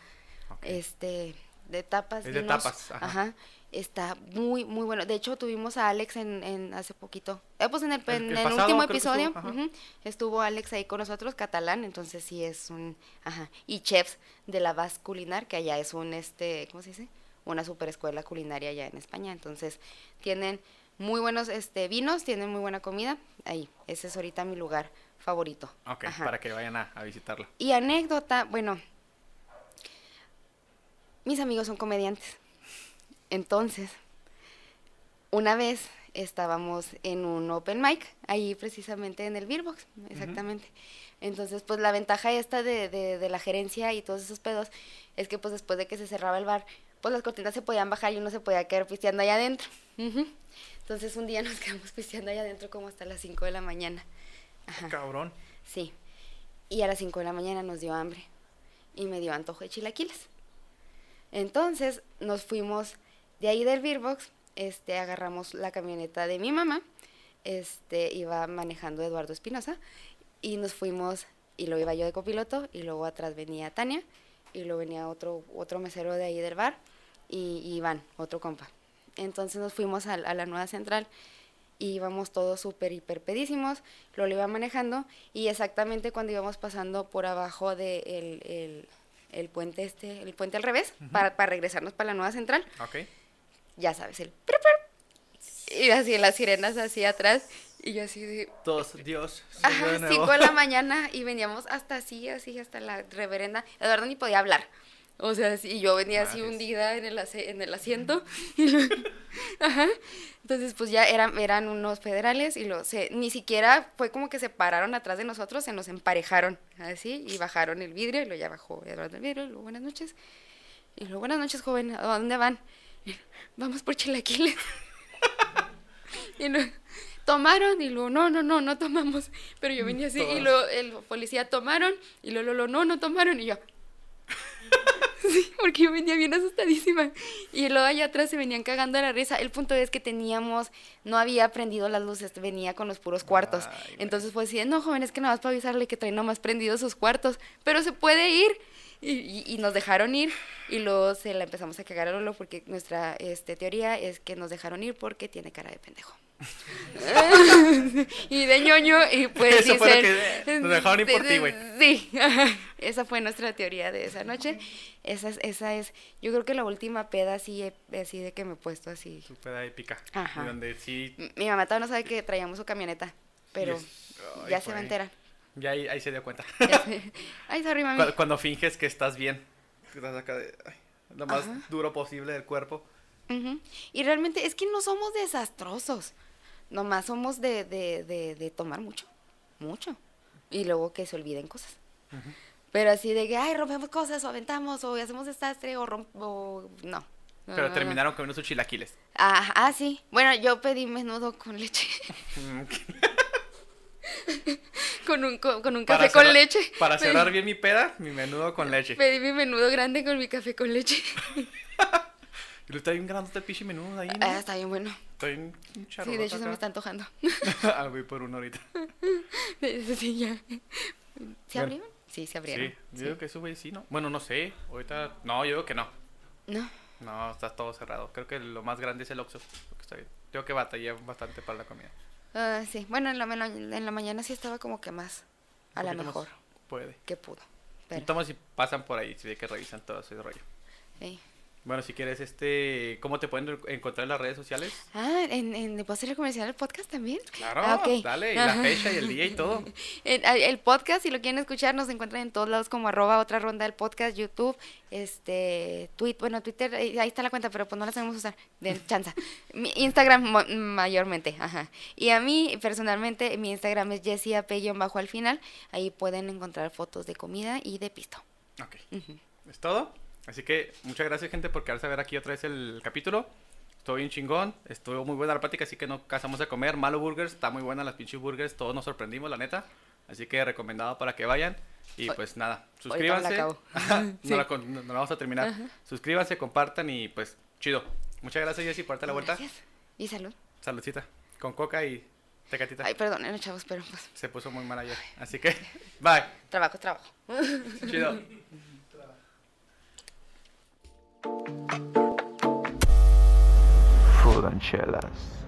[0.50, 0.64] Ok.
[0.64, 1.34] Este,
[1.70, 2.26] de tapas.
[2.26, 3.06] Es de vinos, tapas, ajá.
[3.06, 3.34] Ajá.
[3.72, 5.06] Está muy, muy bueno.
[5.06, 7.42] De hecho, tuvimos a Alex en, en hace poquito.
[7.58, 9.34] Eh, pues en el, El- en el el pasado último episodio
[10.04, 13.50] estuvo, Alex ahí con nosotros, catalán, entonces sí es un, ajá.
[13.68, 17.08] Y chefs de la Bas Culinar, que allá es un, este, ¿cómo se dice?
[17.46, 19.32] Una super escuela culinaria allá en España.
[19.32, 19.80] Entonces,
[20.22, 20.60] tienen
[20.98, 23.18] muy buenos este vinos, tienen muy buena comida.
[23.46, 25.72] Ahí, ese es ahorita mi lugar favorito.
[25.88, 26.26] Ok, Ajá.
[26.26, 27.48] para que vayan a, a visitarla.
[27.58, 28.82] Y anécdota, bueno,
[31.24, 32.38] mis amigos son comediantes.
[33.32, 33.90] Entonces,
[35.32, 40.68] una vez estábamos en un open mic, ahí precisamente en el Beerbox, exactamente.
[41.22, 44.70] Entonces, pues la ventaja esta de, de, de la gerencia y todos esos pedos
[45.16, 46.66] es que pues después de que se cerraba el bar,
[47.02, 49.68] pues las cortinas se podían bajar y uno se podía quedar pisteando allá adentro.
[49.98, 54.04] Entonces un día nos quedamos pisteando allá adentro como hasta las 5 de la mañana.
[54.68, 54.90] Ajá.
[54.90, 55.32] Cabrón.
[55.66, 55.94] Sí.
[56.70, 58.26] Y a las 5 de la mañana nos dio hambre.
[58.94, 60.28] Y me dio antojo de chilaquiles.
[61.32, 62.96] Entonces nos fuimos
[63.42, 64.30] de ahí del Beerbox.
[64.56, 66.82] Este, agarramos la camioneta de mi mamá.
[67.44, 69.78] Este, iba manejando Eduardo Espinosa.
[70.42, 71.26] Y nos fuimos,
[71.58, 72.70] y luego iba yo de copiloto.
[72.72, 74.02] Y luego atrás venía Tania.
[74.54, 76.78] Y luego venía otro, otro mesero de ahí del bar.
[77.30, 78.70] Y, y Iván, otro compa.
[79.18, 81.08] Entonces nos fuimos a, a la nueva central
[81.80, 83.82] y íbamos todos súper hiper pedísimos,
[84.16, 88.88] lo iba manejando y exactamente cuando íbamos pasando por abajo de el, el-
[89.32, 92.64] el puente este, el puente al revés, para, para regresarnos para la nueva central.
[93.78, 94.34] Ya sabes, el
[95.74, 97.48] y así las sirenas así atrás
[97.82, 99.44] y yo así de Todos, Dios.
[99.62, 100.14] de Ajá, nuevo.
[100.14, 103.66] 5 de la mañana y veníamos hasta así, así, hasta la reverenda.
[103.80, 104.68] Eduardo ni podía hablar.
[105.18, 108.24] O sea, sí, yo venía así hundida en el, en el asiento.
[108.58, 108.76] y
[109.60, 109.88] Ajá.
[110.42, 114.40] Entonces, pues ya eran, eran unos federales y lo, se, ni siquiera fue como que
[114.40, 118.36] se pararon atrás de nosotros, se nos emparejaron así y bajaron el vidrio y lo
[118.36, 120.16] ya bajó Eduardo el vidrio y luego buenas noches.
[120.96, 122.60] Y luego buenas noches, joven, ¿a dónde van?
[123.58, 124.56] Y, Vamos por chilaquiles.
[126.40, 126.60] Y lo,
[127.26, 129.30] tomaron y luego, no, no, no, no tomamos.
[129.60, 130.42] Pero yo venía así y Todos.
[130.42, 133.40] luego el policía tomaron y luego, luego, no, no tomaron.
[133.40, 133.58] Y yo,
[135.22, 137.12] sí, porque yo venía bien asustadísima.
[137.54, 139.38] Y luego allá atrás se venían cagando de la risa.
[139.38, 140.72] El punto es que teníamos,
[141.04, 143.66] no había prendido las luces, venía con los puros cuartos.
[143.68, 143.96] Ay.
[144.00, 146.80] Entonces fue así, no, joven, es que nada más para avisarle que trae nomás prendidos
[146.80, 147.40] sus cuartos.
[147.64, 148.52] Pero se puede ir.
[149.02, 150.32] Y, y- y nos dejaron ir
[150.70, 154.36] y luego se la empezamos a cagar a Lolo porque nuestra este, teoría es que
[154.36, 156.16] nos dejaron ir porque tiene cara de pendejo.
[158.30, 161.38] y de ñoño y pues Eso fue lo dicen- que- nos dejaron ir por ti,
[161.38, 161.54] güey.
[161.80, 162.10] Sí,
[162.78, 164.58] esa fue nuestra teoría de esa noche.
[165.04, 168.46] Esa es, esa es, yo creo que la última peda así, he- así de que
[168.46, 169.22] me he puesto así.
[169.26, 169.98] Su peda épica.
[170.14, 170.44] Ajá.
[170.46, 171.16] Donde sí.
[171.36, 173.14] Mi mamá todavía no sabe que traíamos su camioneta,
[173.52, 173.78] pero
[174.44, 175.12] ay, ya se va a enterar.
[175.56, 176.46] Ya ahí, ahí se dio cuenta.
[177.50, 178.12] Ay, sorry, mami.
[178.14, 179.44] Cuando finges que estás bien.
[179.92, 180.56] que Estás acá de.
[180.66, 180.74] ay,
[181.16, 181.60] lo más Ajá.
[181.70, 182.84] duro posible del cuerpo.
[183.94, 186.14] Y realmente es que no somos desastrosos.
[186.70, 189.06] Nomás somos de, de, de, de tomar mucho.
[189.60, 189.96] Mucho.
[190.50, 191.76] Y luego que se olviden cosas.
[192.74, 196.08] Pero así de que, ay, rompemos cosas, o aventamos, o hacemos desastre, o romp...
[196.16, 197.06] o- No.
[197.46, 197.74] Pero no, no.
[197.74, 198.96] terminaron comiendo sus chilaquiles.
[199.16, 200.02] Ah, ah, sí.
[200.12, 201.88] Bueno, yo pedí menudo con leche.
[205.06, 206.60] Con, un, con, con un café con cerrar- leche.
[206.80, 208.96] Para Pedí- cerrar bien mi peda, mi menudo con leche.
[208.96, 211.02] Pedí mi menudo grande con mi café con leche.
[212.70, 214.14] Y lo está bien grande el pinche menudo ahí, ¿no?
[214.22, 214.96] Ah, está bien bueno.
[215.14, 215.54] Está bien
[215.90, 217.06] Sí, de hecho se me está antojando.
[217.64, 218.60] ah, voy por uno ahorita.
[219.98, 220.36] Sí, ya.
[220.36, 220.40] ¿Se
[221.18, 221.62] Bueno.
[221.64, 221.88] abrieron?
[222.08, 222.68] Sí, se abrieron.
[222.70, 223.86] Sí, yo digo que eso, güey, sí, ¿no?
[223.90, 224.54] Bueno, no sé.
[224.70, 225.12] Ahorita.
[225.24, 225.88] No, yo digo que no.
[226.48, 226.70] No.
[227.02, 228.12] No, está todo cerrado.
[228.14, 229.40] Creo que lo más grande es el Oxxo.
[229.72, 230.08] lo que está bien.
[230.32, 231.90] Creo que batallé bastante para la comida.
[232.34, 235.24] Ah, sí, bueno, en la, en la- en la mañana sí estaba como que más,
[235.76, 236.06] a más.
[236.08, 236.28] mejor,
[236.68, 236.98] Puede.
[237.06, 237.42] que pudo.
[237.42, 240.42] Y Pero, tomo si pasan por ahí, si ve que revisan todo ese rollo.
[241.00, 241.20] sí.
[241.64, 244.74] Bueno, si quieres, este, ¿cómo te pueden encontrar en las redes sociales?
[244.96, 247.20] Ah, ¿en, en, ¿puedo hacer el comercial del podcast también?
[247.32, 249.64] Claro, Ah, dale, y la fecha y el día y todo.
[250.04, 253.38] El, el podcast, si lo quieren escuchar, nos encuentran en todos lados como arroba otra
[253.38, 254.58] ronda del podcast, YouTube,
[254.90, 258.36] este, tweet, bueno, Twitter, eh, ahí está la cuenta, pero pues no la sabemos usar,
[258.60, 259.14] de chanza.
[259.54, 260.24] Mi Instagram
[260.58, 261.70] mayormente, ajá.
[261.96, 265.40] Y a mí, personalmente, mi Instagram es Jessie Apellion bajo al final,
[265.72, 268.18] ahí pueden encontrar fotos de comida y de pisto.
[268.64, 268.76] Ok.
[269.48, 269.94] Es todo.
[270.32, 273.28] Así que muchas gracias, gente, por quedarse a ver aquí otra vez el capítulo.
[273.78, 274.56] Estuvo bien chingón.
[274.70, 276.78] Estuvo muy buena la plática, así que no casamos a comer.
[276.78, 278.56] Malo Burgers, está muy buena las pinches burgers.
[278.56, 279.66] Todos nos sorprendimos, la neta.
[280.08, 281.58] Así que recomendado para que vayan.
[281.98, 283.34] Y Hoy- pues nada, me la suscríbanse.
[283.34, 283.62] acabo.
[283.74, 284.30] no, Sí.
[284.30, 285.54] la, no la vamos a terminar.
[285.84, 287.84] Suscríbanse, compartan y pues chido.
[288.22, 289.36] Muchas gracias, Jessy, por darte la vuelta.
[289.36, 289.62] Gracias.
[289.98, 290.34] Y salud.
[290.62, 291.06] Saludcita.
[291.42, 292.08] Con coca y
[292.50, 292.86] tecatita.
[292.86, 294.98] Ay, perdonen, chavos, pero pues, Se puso muy mal ayer.
[295.18, 295.54] Así que,
[296.00, 296.24] bye.
[296.50, 297.12] trabajo, trabajo.
[297.90, 298.18] Chido.
[301.24, 301.34] Food
[304.46, 305.41] and Chelas.